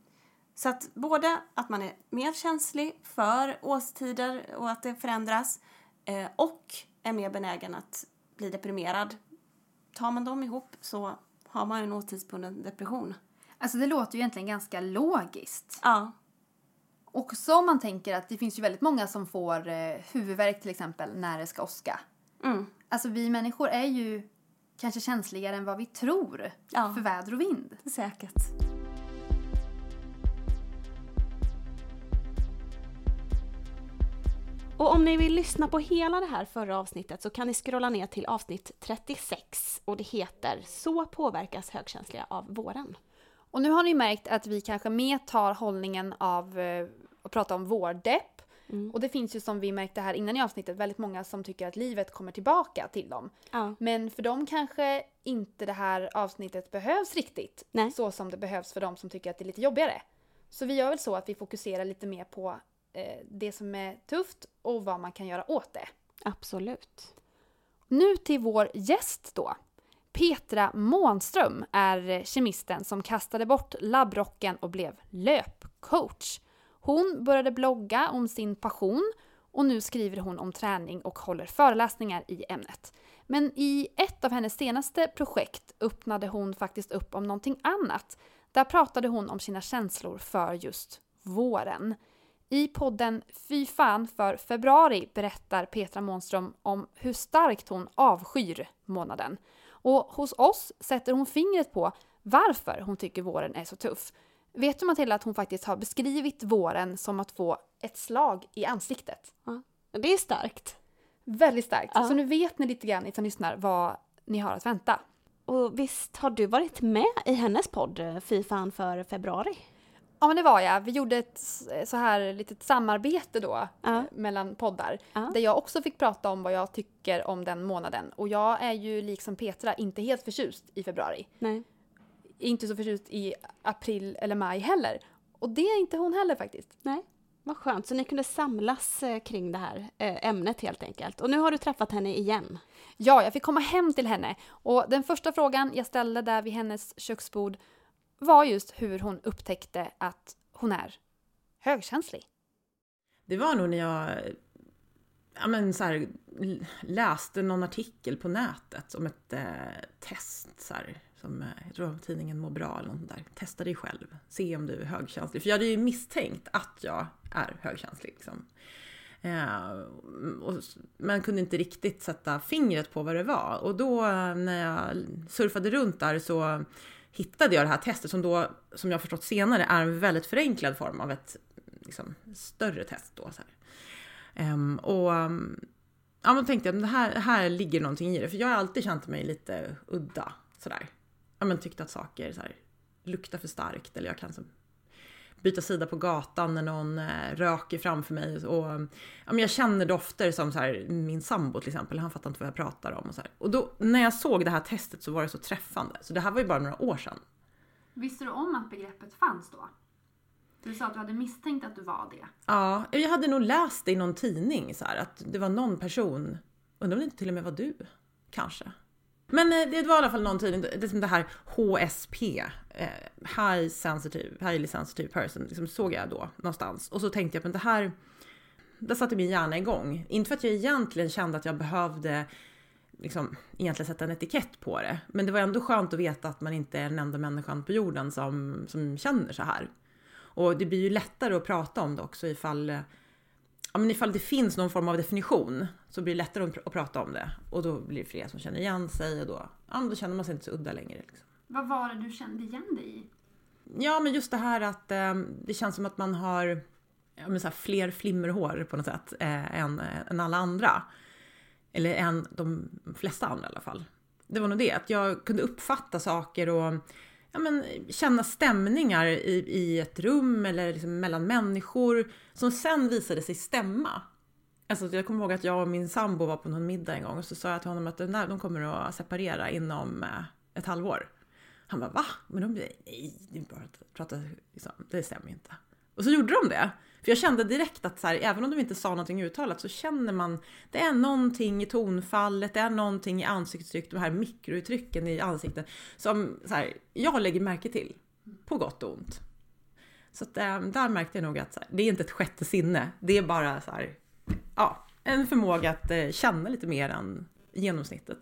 Så 0.55 0.69
att 0.69 0.89
både 0.93 1.41
att 1.53 1.69
man 1.69 1.81
är 1.81 1.93
mer 2.09 2.33
känslig 2.33 2.99
för 3.03 3.59
årstider 3.61 4.55
och 4.57 4.69
att 4.69 4.83
det 4.83 4.95
förändras 4.95 5.59
eh, 6.05 6.27
och 6.35 6.73
är 7.03 7.13
mer 7.13 7.29
benägen 7.29 7.75
att 7.75 8.05
bli 8.37 8.49
deprimerad. 8.49 9.15
Tar 9.93 10.11
man 10.11 10.23
dem 10.25 10.43
ihop 10.43 10.75
så 10.81 11.11
har 11.47 11.65
man 11.65 11.79
ju 11.79 11.83
en 11.83 11.93
årstidsbunden 11.93 12.61
depression. 12.63 13.13
Alltså 13.57 13.77
det 13.77 13.87
låter 13.87 14.13
ju 14.15 14.19
egentligen 14.19 14.47
ganska 14.47 14.79
logiskt. 14.81 15.79
Ja, 15.83 16.11
Också 17.15 17.55
om 17.55 17.65
man 17.65 17.79
tänker 17.79 18.15
att 18.15 18.29
det 18.29 18.37
finns 18.37 18.57
ju 18.57 18.61
väldigt 18.61 18.81
många 18.81 19.07
som 19.07 19.27
får 19.27 19.67
eh, 19.67 19.95
huvudvärk 20.11 20.61
till 20.61 20.71
exempel 20.71 21.09
när 21.15 21.39
det 21.39 21.47
ska 21.47 21.63
åska. 21.63 21.99
mm. 22.43 22.65
Alltså 22.89 23.09
vi 23.09 23.29
människor 23.29 23.67
är 23.67 23.83
ju 23.85 24.29
kanske 24.77 24.99
känsligare 24.99 25.55
än 25.55 25.65
vad 25.65 25.77
vi 25.77 25.85
tror 25.85 26.51
Ja. 26.69 26.93
för 26.95 27.01
väder 27.01 27.33
och 27.33 27.41
vind. 27.41 27.77
säkert. 27.95 28.33
Och 34.83 34.95
om 34.95 35.05
ni 35.05 35.17
vill 35.17 35.33
lyssna 35.33 35.67
på 35.67 35.79
hela 35.79 36.19
det 36.19 36.25
här 36.25 36.45
förra 36.45 36.79
avsnittet 36.79 37.21
så 37.21 37.29
kan 37.29 37.47
ni 37.47 37.53
scrolla 37.53 37.89
ner 37.89 38.07
till 38.07 38.25
avsnitt 38.25 38.71
36 38.79 39.81
och 39.85 39.97
det 39.97 40.03
heter 40.03 40.61
Så 40.65 41.05
påverkas 41.05 41.69
högkänsliga 41.69 42.25
av 42.29 42.55
våren. 42.55 42.97
Och 43.35 43.61
nu 43.61 43.69
har 43.69 43.83
ni 43.83 43.93
märkt 43.93 44.27
att 44.27 44.47
vi 44.47 44.61
kanske 44.61 44.89
mer 44.89 45.17
tar 45.17 45.53
hållningen 45.53 46.13
av 46.17 46.59
eh, 46.59 46.87
att 47.21 47.31
prata 47.31 47.55
om 47.55 47.65
vårdepp. 47.65 48.41
Mm. 48.69 48.91
Och 48.91 48.99
det 48.99 49.09
finns 49.09 49.35
ju 49.35 49.39
som 49.39 49.59
vi 49.59 49.71
märkte 49.71 50.01
här 50.01 50.13
innan 50.13 50.37
i 50.37 50.41
avsnittet 50.41 50.77
väldigt 50.77 50.97
många 50.97 51.23
som 51.23 51.43
tycker 51.43 51.67
att 51.67 51.75
livet 51.75 52.11
kommer 52.11 52.31
tillbaka 52.31 52.87
till 52.87 53.09
dem. 53.09 53.29
Ja. 53.51 53.75
Men 53.79 54.09
för 54.09 54.21
dem 54.21 54.45
kanske 54.45 55.03
inte 55.23 55.65
det 55.65 55.73
här 55.73 56.09
avsnittet 56.13 56.71
behövs 56.71 57.15
riktigt. 57.15 57.63
Nej. 57.71 57.91
Så 57.91 58.11
som 58.11 58.31
det 58.31 58.37
behövs 58.37 58.73
för 58.73 58.81
dem 58.81 58.97
som 58.97 59.09
tycker 59.09 59.29
att 59.29 59.37
det 59.37 59.43
är 59.43 59.47
lite 59.47 59.61
jobbigare. 59.61 60.01
Så 60.49 60.65
vi 60.65 60.73
gör 60.73 60.89
väl 60.89 60.99
så 60.99 61.15
att 61.15 61.29
vi 61.29 61.35
fokuserar 61.35 61.85
lite 61.85 62.07
mer 62.07 62.23
på 62.23 62.59
det 63.25 63.51
som 63.51 63.75
är 63.75 63.99
tufft 64.05 64.45
och 64.61 64.85
vad 64.85 64.99
man 64.99 65.11
kan 65.11 65.27
göra 65.27 65.51
åt 65.51 65.73
det. 65.73 65.87
Absolut. 66.25 67.15
Nu 67.87 68.17
till 68.17 68.39
vår 68.39 68.71
gäst 68.73 69.35
då. 69.35 69.55
Petra 70.11 70.71
Månström 70.73 71.65
är 71.71 72.09
eh, 72.09 72.23
kemisten 72.23 72.83
som 72.83 73.03
kastade 73.03 73.45
bort 73.45 73.75
labbrocken 73.79 74.55
och 74.55 74.69
blev 74.69 74.95
löpcoach. 75.09 76.39
Hon 76.79 77.23
började 77.23 77.51
blogga 77.51 78.09
om 78.09 78.27
sin 78.27 78.55
passion 78.55 79.13
och 79.51 79.65
nu 79.65 79.81
skriver 79.81 80.17
hon 80.17 80.39
om 80.39 80.51
träning 80.51 81.01
och 81.01 81.19
håller 81.19 81.45
föreläsningar 81.45 82.23
i 82.27 82.45
ämnet. 82.49 82.93
Men 83.27 83.51
i 83.55 83.87
ett 83.97 84.23
av 84.23 84.31
hennes 84.31 84.57
senaste 84.57 85.07
projekt 85.07 85.73
öppnade 85.79 86.27
hon 86.27 86.53
faktiskt 86.53 86.91
upp 86.91 87.15
om 87.15 87.23
någonting 87.23 87.59
annat. 87.63 88.17
Där 88.51 88.63
pratade 88.63 89.07
hon 89.07 89.29
om 89.29 89.39
sina 89.39 89.61
känslor 89.61 90.17
för 90.17 90.53
just 90.53 91.01
våren. 91.21 91.95
I 92.53 92.67
podden 92.67 93.21
Fy 93.47 93.65
fan 93.65 94.07
för 94.07 94.37
februari 94.37 95.09
berättar 95.13 95.65
Petra 95.65 96.01
Månström 96.01 96.53
om 96.61 96.87
hur 96.93 97.13
starkt 97.13 97.69
hon 97.69 97.87
avskyr 97.95 98.69
månaden. 98.85 99.37
Och 99.69 99.95
hos 99.95 100.33
oss 100.37 100.71
sätter 100.79 101.13
hon 101.13 101.25
fingret 101.25 101.71
på 101.71 101.91
varför 102.21 102.81
hon 102.85 102.97
tycker 102.97 103.21
våren 103.21 103.55
är 103.55 103.65
så 103.65 103.75
tuff. 103.75 104.13
Vet 104.53 104.79
du 104.79 104.85
Matilda 104.85 105.15
att 105.15 105.23
hon 105.23 105.33
faktiskt 105.33 105.63
har 105.63 105.77
beskrivit 105.77 106.43
våren 106.43 106.97
som 106.97 107.19
att 107.19 107.31
få 107.31 107.57
ett 107.81 107.97
slag 107.97 108.45
i 108.53 108.65
ansiktet? 108.65 109.33
Det 109.91 110.13
är 110.13 110.17
starkt. 110.17 110.77
Väldigt 111.23 111.65
starkt. 111.65 111.91
Ja. 111.95 112.07
Så 112.07 112.13
nu 112.13 112.25
vet 112.25 112.59
ni 112.59 112.67
lite 112.67 112.87
grann, 112.87 113.03
ni 113.03 113.11
som 113.11 113.23
lyssnar, 113.23 113.55
vad 113.55 113.97
ni 114.25 114.39
har 114.39 114.51
att 114.51 114.65
vänta. 114.65 114.99
Och 115.45 115.79
visst 115.79 116.17
har 116.17 116.29
du 116.29 116.45
varit 116.45 116.81
med 116.81 117.13
i 117.25 117.33
hennes 117.33 117.67
podd 117.67 117.99
eh, 117.99 118.19
Fy 118.19 118.43
fan 118.43 118.71
för 118.71 119.03
februari? 119.03 119.57
Ja 120.23 120.27
men 120.27 120.35
det 120.35 120.43
var 120.43 120.59
jag. 120.61 120.81
Vi 120.81 120.91
gjorde 120.91 121.17
ett 121.17 121.39
så 121.85 121.97
här 121.97 122.33
litet 122.33 122.63
samarbete 122.63 123.39
då 123.39 123.67
Ja. 123.81 124.03
mellan 124.11 124.55
poddar. 124.55 124.97
Ja. 125.13 125.31
Där 125.33 125.41
jag 125.41 125.57
också 125.57 125.81
fick 125.81 125.97
prata 125.97 126.29
om 126.29 126.43
vad 126.43 126.53
jag 126.53 126.71
tycker 126.71 127.27
om 127.27 127.45
den 127.45 127.63
månaden. 127.63 128.11
Och 128.15 128.27
jag 128.27 128.63
är 128.63 128.71
ju 128.71 129.01
liksom 129.01 129.35
Petra 129.35 129.73
inte 129.73 130.01
helt 130.01 130.23
förtjust 130.23 130.63
i 130.73 130.83
februari. 130.83 131.27
Nej. 131.39 131.63
Inte 132.39 132.67
så 132.67 132.75
förtjust 132.75 133.09
i 133.09 133.33
april 133.61 134.17
eller 134.21 134.35
maj 134.35 134.59
heller. 134.59 134.99
Och 135.39 135.49
det 135.49 135.61
är 135.61 135.79
inte 135.79 135.97
hon 135.97 136.13
heller 136.13 136.35
faktiskt. 136.35 136.77
Nej. 136.81 137.03
Vad 137.43 137.57
skönt, 137.57 137.87
så 137.87 137.93
ni 137.95 138.03
kunde 138.03 138.23
samlas 138.23 139.03
eh, 139.03 139.19
kring 139.19 139.51
det 139.51 139.57
här 139.57 139.89
eh, 139.97 140.25
ämnet 140.27 140.61
helt 140.61 140.83
enkelt. 140.83 141.21
Och 141.21 141.29
nu 141.29 141.37
har 141.37 141.51
du 141.51 141.57
träffat 141.57 141.91
henne 141.91 142.15
igen. 142.15 142.59
Ja, 142.97 143.23
jag 143.23 143.33
fick 143.33 143.43
komma 143.43 143.59
hem 143.59 143.93
till 143.93 144.07
henne. 144.07 144.35
Och 144.49 144.85
den 144.89 145.03
första 145.03 145.33
frågan 145.33 145.71
jag 145.73 145.85
ställde 145.85 146.21
där 146.21 146.41
vid 146.41 146.53
hennes 146.53 146.99
köksbord 146.99 147.57
var 148.23 148.43
just 148.43 148.73
hur 148.75 148.99
hon 148.99 149.19
upptäckte 149.23 149.91
att 149.97 150.35
hon 150.51 150.71
är 150.71 150.95
högkänslig. 151.59 152.25
Det 153.25 153.37
var 153.37 153.55
nog 153.55 153.69
när 153.69 153.77
jag 153.77 154.19
ja, 155.33 155.47
men 155.47 155.73
så 155.73 155.83
här, 155.83 156.07
läste 156.81 157.41
någon 157.41 157.63
artikel 157.63 158.17
på 158.17 158.27
nätet 158.27 158.95
om 158.95 159.05
ett 159.05 159.33
eh, 159.33 159.43
test. 159.99 160.61
Så 160.61 160.73
här, 160.73 161.01
som, 161.21 161.41
eh, 161.41 161.47
jag 161.65 161.75
tror 161.75 161.97
tidningen 162.05 162.39
Må 162.39 162.49
bra 162.49 162.79
eller 162.79 162.93
något 162.93 163.09
där. 163.09 163.23
Testa 163.35 163.63
dig 163.63 163.75
själv, 163.75 164.07
se 164.29 164.55
om 164.55 164.67
du 164.67 164.73
är 164.73 164.85
högkänslig. 164.85 165.41
För 165.43 165.49
jag 165.49 165.55
hade 165.55 165.65
ju 165.65 165.77
misstänkt 165.77 166.47
att 166.53 166.79
jag 166.81 167.07
är 167.31 167.55
högkänslig. 167.61 168.13
Liksom. 168.13 168.45
Eh, 169.21 169.71
och, 170.41 170.61
men 170.97 171.21
kunde 171.21 171.41
inte 171.41 171.57
riktigt 171.57 172.01
sätta 172.01 172.39
fingret 172.39 172.93
på 172.93 173.03
vad 173.03 173.15
det 173.15 173.23
var. 173.23 173.59
Och 173.63 173.75
då 173.75 174.05
eh, 174.05 174.35
när 174.35 174.65
jag 174.65 175.05
surfade 175.29 175.69
runt 175.69 175.99
där 175.99 176.19
så 176.19 176.65
hittade 177.15 177.55
jag 177.55 177.65
det 177.65 177.69
här 177.69 177.77
testet 177.77 178.11
som 178.11 178.21
då, 178.21 178.51
som 178.75 178.91
jag 178.91 179.01
förstått 179.01 179.23
senare, 179.23 179.63
är 179.63 179.81
en 179.81 179.99
väldigt 179.99 180.25
förenklad 180.25 180.77
form 180.77 181.01
av 181.01 181.11
ett 181.11 181.37
liksom, 181.81 182.15
större 182.35 182.83
test. 182.83 183.11
Då, 183.15 183.31
så 183.31 183.41
um, 184.41 184.79
och 184.79 185.11
ja, 186.21 186.33
men 186.33 186.45
tänkte 186.45 186.69
jag, 186.69 186.81
det 186.81 186.87
här, 186.87 187.15
här 187.15 187.49
ligger 187.49 187.81
någonting 187.81 188.15
i 188.15 188.19
det, 188.19 188.29
för 188.29 188.37
jag 188.37 188.47
har 188.47 188.55
alltid 188.55 188.83
känt 188.83 189.07
mig 189.07 189.23
lite 189.23 189.75
udda 189.87 190.33
sådär. 190.57 190.87
Ja, 191.39 191.45
men 191.45 191.59
tyckte 191.59 191.83
att 191.83 191.89
saker 191.89 192.33
så 192.33 192.41
här, 192.41 192.55
luktar 193.03 193.37
för 193.37 193.47
starkt 193.47 193.97
eller 193.97 194.07
jag 194.07 194.17
kan 194.17 194.33
så, 194.33 194.41
byta 195.43 195.61
sida 195.61 195.85
på 195.85 195.95
gatan 195.95 196.55
när 196.55 196.61
någon 196.61 196.99
eh, 196.99 197.35
röker 197.35 197.77
framför 197.77 198.13
mig. 198.13 198.45
Och, 198.45 198.65
ja, 199.25 199.33
jag 199.33 199.49
känner 199.49 199.85
dofter 199.85 200.31
som 200.31 200.51
så 200.51 200.59
här, 200.59 200.85
min 200.89 201.21
sambo 201.21 201.59
till 201.59 201.69
exempel, 201.69 201.99
han 201.99 202.11
fattar 202.11 202.29
inte 202.29 202.39
vad 202.39 202.47
jag 202.47 202.55
pratar 202.55 202.91
om. 202.91 203.07
Och, 203.07 203.15
så 203.15 203.21
här. 203.21 203.31
och 203.37 203.51
då 203.51 203.71
när 203.77 204.01
jag 204.01 204.13
såg 204.13 204.45
det 204.45 204.51
här 204.51 204.59
testet 204.59 205.03
så 205.03 205.11
var 205.11 205.23
det 205.23 205.29
så 205.29 205.37
träffande. 205.37 205.97
Så 206.01 206.13
det 206.13 206.19
här 206.19 206.31
var 206.31 206.39
ju 206.39 206.47
bara 206.47 206.59
några 206.59 206.81
år 206.81 206.97
sedan. 206.97 207.19
Visste 207.93 208.23
du 208.23 208.31
om 208.31 208.55
att 208.55 208.69
begreppet 208.69 209.13
fanns 209.13 209.49
då? 209.49 209.69
Du 210.63 210.73
sa 210.73 210.85
att 210.85 210.93
du 210.93 210.99
hade 210.99 211.13
misstänkt 211.13 211.65
att 211.65 211.75
du 211.75 211.81
var 211.81 212.07
det. 212.11 212.27
Ja, 212.45 212.83
jag 212.91 213.09
hade 213.09 213.27
nog 213.27 213.41
läst 213.41 213.85
det 213.85 213.91
i 213.91 213.95
någon 213.95 214.15
tidning 214.15 214.75
så 214.75 214.85
här, 214.85 214.97
att 214.97 215.23
det 215.25 215.39
var 215.39 215.49
någon 215.49 215.77
person, 215.77 216.37
undrar 216.79 216.95
om 216.95 216.99
det 216.99 217.05
inte 217.05 217.17
till 217.17 217.27
och 217.27 217.33
med 217.33 217.43
var 217.43 217.51
du? 217.51 217.77
Kanske. 218.29 218.71
Men 219.33 219.51
eh, 219.51 219.69
det 219.71 219.87
var 219.87 219.95
i 219.95 219.97
alla 219.97 220.09
fall 220.09 220.21
någon 220.21 220.39
tidning, 220.39 220.61
det, 220.61 220.99
det 221.01 221.07
här 221.07 221.25
HSP, 221.45 222.43
eh, 222.69 222.87
High 223.37 223.69
Sensitive, 223.69 224.35
Highly 224.39 224.67
Sensitive 224.67 225.09
Person, 225.09 225.43
liksom 225.43 225.67
såg 225.67 225.93
jag 225.93 226.09
då 226.09 226.29
någonstans. 226.35 226.89
Och 226.91 227.01
så 227.01 227.09
tänkte 227.09 227.37
jag, 227.37 227.43
men 227.43 227.51
det 227.51 227.59
här, 227.59 227.91
där 228.79 228.95
satte 228.95 229.15
min 229.15 229.29
hjärna 229.29 229.57
igång. 229.57 230.05
Inte 230.09 230.27
för 230.27 230.35
att 230.35 230.43
jag 230.43 230.53
egentligen 230.53 231.09
kände 231.09 231.37
att 231.37 231.45
jag 231.45 231.57
behövde 231.57 232.25
liksom, 232.99 233.35
egentligen 233.57 233.87
sätta 233.87 234.05
en 234.05 234.11
etikett 234.11 234.59
på 234.59 234.81
det. 234.81 234.99
Men 235.07 235.25
det 235.25 235.31
var 235.31 235.39
ändå 235.39 235.61
skönt 235.61 235.93
att 235.93 235.99
veta 235.99 236.29
att 236.29 236.41
man 236.41 236.53
inte 236.53 236.79
är 236.79 236.89
den 236.89 236.99
enda 236.99 237.17
människan 237.17 237.63
på 237.63 237.71
jorden 237.71 238.11
som, 238.11 238.65
som 238.67 238.97
känner 238.97 239.33
så 239.33 239.43
här. 239.43 239.69
Och 240.15 240.57
det 240.57 240.65
blir 240.65 240.79
ju 240.79 240.89
lättare 240.89 241.35
att 241.35 241.45
prata 241.45 241.81
om 241.81 241.95
det 241.95 242.01
också 242.01 242.27
ifall, 242.27 242.69
eh, 242.69 242.79
ja, 243.73 243.79
men 243.79 243.91
ifall 243.91 244.11
det 244.11 244.19
finns 244.19 244.57
någon 244.57 244.69
form 244.69 244.87
av 244.87 244.97
definition 244.97 245.67
så 245.89 246.01
blir 246.01 246.13
det 246.13 246.17
lättare 246.17 246.51
att 246.65 246.73
prata 246.73 247.01
om 247.01 247.13
det. 247.13 247.31
Och 247.49 247.63
då 247.63 247.79
blir 247.79 248.03
det 248.03 248.09
fler 248.09 248.27
som 248.27 248.39
känner 248.39 248.59
igen 248.59 248.89
sig 248.89 249.21
och 249.21 249.27
då, 249.27 249.49
ja, 249.71 249.77
då 249.89 249.95
känner 249.95 250.15
man 250.15 250.25
sig 250.25 250.33
inte 250.33 250.45
så 250.45 250.51
udda 250.51 250.73
längre. 250.73 251.01
Liksom. 251.07 251.27
Vad 251.47 251.67
var 251.67 251.89
det 251.89 252.01
du 252.01 252.11
kände 252.11 252.43
igen 252.43 252.75
dig 252.75 252.97
i? 252.97 253.03
Ja, 253.77 253.99
men 253.99 254.13
just 254.13 254.31
det 254.31 254.37
här 254.37 254.61
att 254.61 254.91
eh, 254.91 255.13
det 255.45 255.53
känns 255.53 255.75
som 255.75 255.85
att 255.85 255.97
man 255.97 256.15
har 256.15 256.61
ja, 257.15 257.27
men 257.27 257.39
så 257.39 257.47
här, 257.47 257.55
fler 257.55 257.91
flimmerhår 257.91 258.67
på 258.69 258.77
något 258.77 258.85
sätt 258.85 259.13
eh, 259.19 259.59
än, 259.59 259.81
än 260.09 260.19
alla 260.19 260.37
andra. 260.37 260.83
Eller 261.71 261.95
än 261.95 262.27
de 262.31 262.69
flesta 262.95 263.27
andra 263.27 263.45
i 263.45 263.49
alla 263.49 263.61
fall. 263.61 263.85
Det 264.27 264.39
var 264.39 264.47
nog 264.47 264.57
det, 264.57 264.71
att 264.71 264.89
jag 264.89 265.25
kunde 265.25 265.43
uppfatta 265.43 265.99
saker 265.99 266.49
och 266.49 266.73
ja, 267.33 267.39
men, 267.39 267.63
känna 267.89 268.23
stämningar 268.23 269.05
i, 269.05 269.43
i 269.47 269.79
ett 269.79 269.99
rum 269.99 270.45
eller 270.45 270.73
liksom 270.73 270.99
mellan 270.99 271.27
människor 271.27 272.11
som 272.33 272.51
sen 272.51 272.89
visade 272.89 273.21
sig 273.21 273.35
stämma. 273.35 274.01
Alltså, 274.67 274.87
jag 274.95 275.05
kommer 275.05 275.21
ihåg 275.21 275.33
att 275.33 275.43
jag 275.43 275.61
och 275.61 275.67
min 275.67 275.89
sambo 275.89 276.25
var 276.25 276.37
på 276.37 276.49
någon 276.49 276.65
middag 276.65 276.95
en 276.95 277.03
gång 277.03 277.17
och 277.17 277.25
så 277.25 277.35
sa 277.35 277.49
jag 277.51 277.61
till 277.61 277.69
honom 277.69 277.87
att 277.87 277.97
de 277.97 278.39
kommer 278.39 278.61
att 278.61 278.95
separera 278.95 279.49
inom 279.49 280.03
eh, 280.03 280.23
ett 280.53 280.65
halvår. 280.65 281.09
Han 281.67 281.79
bara 281.79 281.89
va? 281.89 282.05
Men 282.27 282.41
de 282.41 282.53
nej, 282.53 283.27
det 283.29 283.39
är 283.39 283.43
bara 283.43 283.63
att 283.63 283.93
prata, 283.93 284.21
liksom, 284.53 284.71
det 284.89 285.03
stämmer 285.03 285.29
inte. 285.29 285.55
Och 285.95 286.03
så 286.03 286.09
gjorde 286.09 286.33
de 286.43 286.49
det. 286.49 286.71
För 287.03 287.11
jag 287.11 287.17
kände 287.17 287.43
direkt 287.43 287.85
att 287.85 287.99
så 287.99 288.07
här, 288.07 288.15
även 288.21 288.43
om 288.43 288.51
de 288.51 288.59
inte 288.59 288.75
sa 288.75 288.89
någonting 288.89 289.23
uttalat 289.23 289.61
så 289.61 289.67
känner 289.67 290.13
man, 290.13 290.39
det 290.71 290.79
är 290.79 290.93
någonting 290.93 291.63
i 291.63 291.65
tonfallet, 291.65 292.53
det 292.53 292.59
är 292.59 292.69
någonting 292.69 293.21
i 293.21 293.23
ansiktsuttryck, 293.23 293.91
de 293.91 293.97
här 293.97 294.11
mikrouttrycken 294.11 295.07
i 295.07 295.19
ansiktet 295.19 295.65
som 295.97 296.39
så 296.45 296.53
här, 296.53 296.73
jag 296.93 297.21
lägger 297.21 297.39
märke 297.39 297.69
till. 297.69 297.95
På 298.45 298.57
gott 298.57 298.83
och 298.83 298.93
ont. 298.93 299.19
Så 300.11 300.23
att, 300.23 300.37
eh, 300.37 300.59
där 300.59 300.89
märkte 300.89 301.17
jag 301.17 301.23
nog 301.23 301.39
att 301.39 301.55
här, 301.55 301.67
det 301.71 301.83
är 301.83 301.87
inte 301.87 302.03
ett 302.03 302.11
sjätte 302.11 302.45
sinne, 302.45 302.91
det 302.99 303.17
är 303.17 303.21
bara 303.21 303.61
så 303.61 303.71
här, 303.71 303.95
ja, 304.55 304.87
en 305.03 305.27
förmåga 305.27 305.69
att 305.69 305.91
eh, 305.91 306.09
känna 306.09 306.49
lite 306.49 306.67
mer 306.67 306.89
än 306.89 307.29
genomsnittet. 307.53 308.17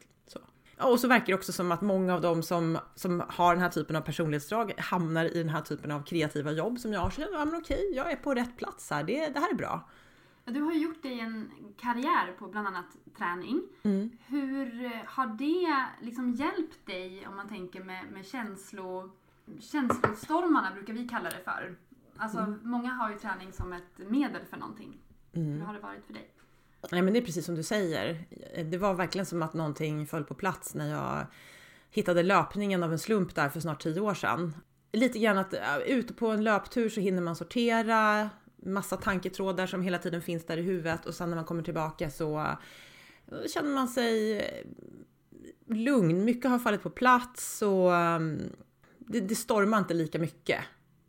Och 0.83 0.99
så 0.99 1.07
verkar 1.07 1.25
det 1.25 1.33
också 1.33 1.51
som 1.51 1.71
att 1.71 1.81
många 1.81 2.13
av 2.13 2.21
dem 2.21 2.43
som, 2.43 2.77
som 2.95 3.23
har 3.29 3.53
den 3.53 3.63
här 3.63 3.69
typen 3.69 3.95
av 3.95 4.01
personlighetsdrag 4.01 4.73
hamnar 4.77 5.25
i 5.25 5.37
den 5.37 5.49
här 5.49 5.61
typen 5.61 5.91
av 5.91 6.03
kreativa 6.03 6.51
jobb 6.51 6.79
som 6.79 6.93
jag 6.93 6.99
har. 6.99 7.09
Så 7.09 7.21
ja 7.21 7.45
men 7.45 7.55
okej, 7.55 7.91
jag 7.95 8.11
är 8.11 8.15
på 8.15 8.33
rätt 8.33 8.57
plats 8.57 8.89
här. 8.89 9.03
Det, 9.03 9.27
det 9.27 9.39
här 9.39 9.51
är 9.51 9.55
bra. 9.55 9.89
Du 10.45 10.61
har 10.61 10.73
ju 10.73 10.79
gjort 10.79 11.03
dig 11.03 11.19
en 11.19 11.51
karriär 11.77 12.33
på 12.39 12.47
bland 12.47 12.67
annat 12.67 12.85
träning. 13.17 13.61
Mm. 13.83 14.09
Hur 14.27 14.91
har 15.05 15.27
det 15.27 15.85
liksom 16.05 16.31
hjälpt 16.31 16.85
dig 16.85 17.27
om 17.27 17.35
man 17.35 17.47
tänker 17.47 17.83
med, 17.83 18.05
med 18.13 18.25
känslo, 18.25 19.11
känslostormarna 19.59 20.71
brukar 20.73 20.93
vi 20.93 21.07
kalla 21.07 21.29
det 21.29 21.43
för. 21.43 21.75
Alltså 22.17 22.37
mm. 22.37 22.59
många 22.63 22.93
har 22.93 23.09
ju 23.09 23.17
träning 23.17 23.53
som 23.53 23.73
ett 23.73 24.09
medel 24.09 24.45
för 24.49 24.57
någonting. 24.57 24.97
Mm. 25.33 25.53
Hur 25.53 25.61
har 25.61 25.73
det 25.73 25.79
varit 25.79 26.05
för 26.05 26.13
dig? 26.13 26.29
Nej 26.91 27.01
men 27.01 27.13
det 27.13 27.19
är 27.19 27.25
precis 27.25 27.45
som 27.45 27.55
du 27.55 27.63
säger. 27.63 28.25
Det 28.63 28.77
var 28.77 28.93
verkligen 28.93 29.25
som 29.25 29.41
att 29.41 29.53
någonting 29.53 30.07
föll 30.07 30.23
på 30.23 30.33
plats 30.33 30.75
när 30.75 30.89
jag 30.89 31.25
hittade 31.91 32.23
löpningen 32.23 32.83
av 32.83 32.91
en 32.91 32.99
slump 32.99 33.35
där 33.35 33.49
för 33.49 33.59
snart 33.59 33.83
tio 33.83 34.01
år 34.01 34.13
sedan. 34.13 34.55
Lite 34.91 35.19
grann 35.19 35.37
att 35.37 35.53
ute 35.85 36.13
på 36.13 36.27
en 36.27 36.43
löptur 36.43 36.89
så 36.89 36.99
hinner 36.99 37.21
man 37.21 37.35
sortera 37.35 38.29
massa 38.55 38.97
tanketrådar 38.97 39.67
som 39.67 39.81
hela 39.81 39.97
tiden 39.97 40.21
finns 40.21 40.45
där 40.45 40.57
i 40.57 40.61
huvudet 40.61 41.05
och 41.05 41.15
sen 41.15 41.29
när 41.29 41.35
man 41.35 41.45
kommer 41.45 41.63
tillbaka 41.63 42.09
så 42.09 42.57
känner 43.53 43.69
man 43.69 43.87
sig 43.87 44.41
lugn. 45.67 46.25
Mycket 46.25 46.51
har 46.51 46.59
fallit 46.59 46.83
på 46.83 46.89
plats 46.89 47.61
och 47.61 47.95
mm, 47.95 48.55
det, 48.97 49.19
det 49.19 49.35
stormar 49.35 49.77
inte 49.77 49.93
lika 49.93 50.19
mycket. 50.19 50.59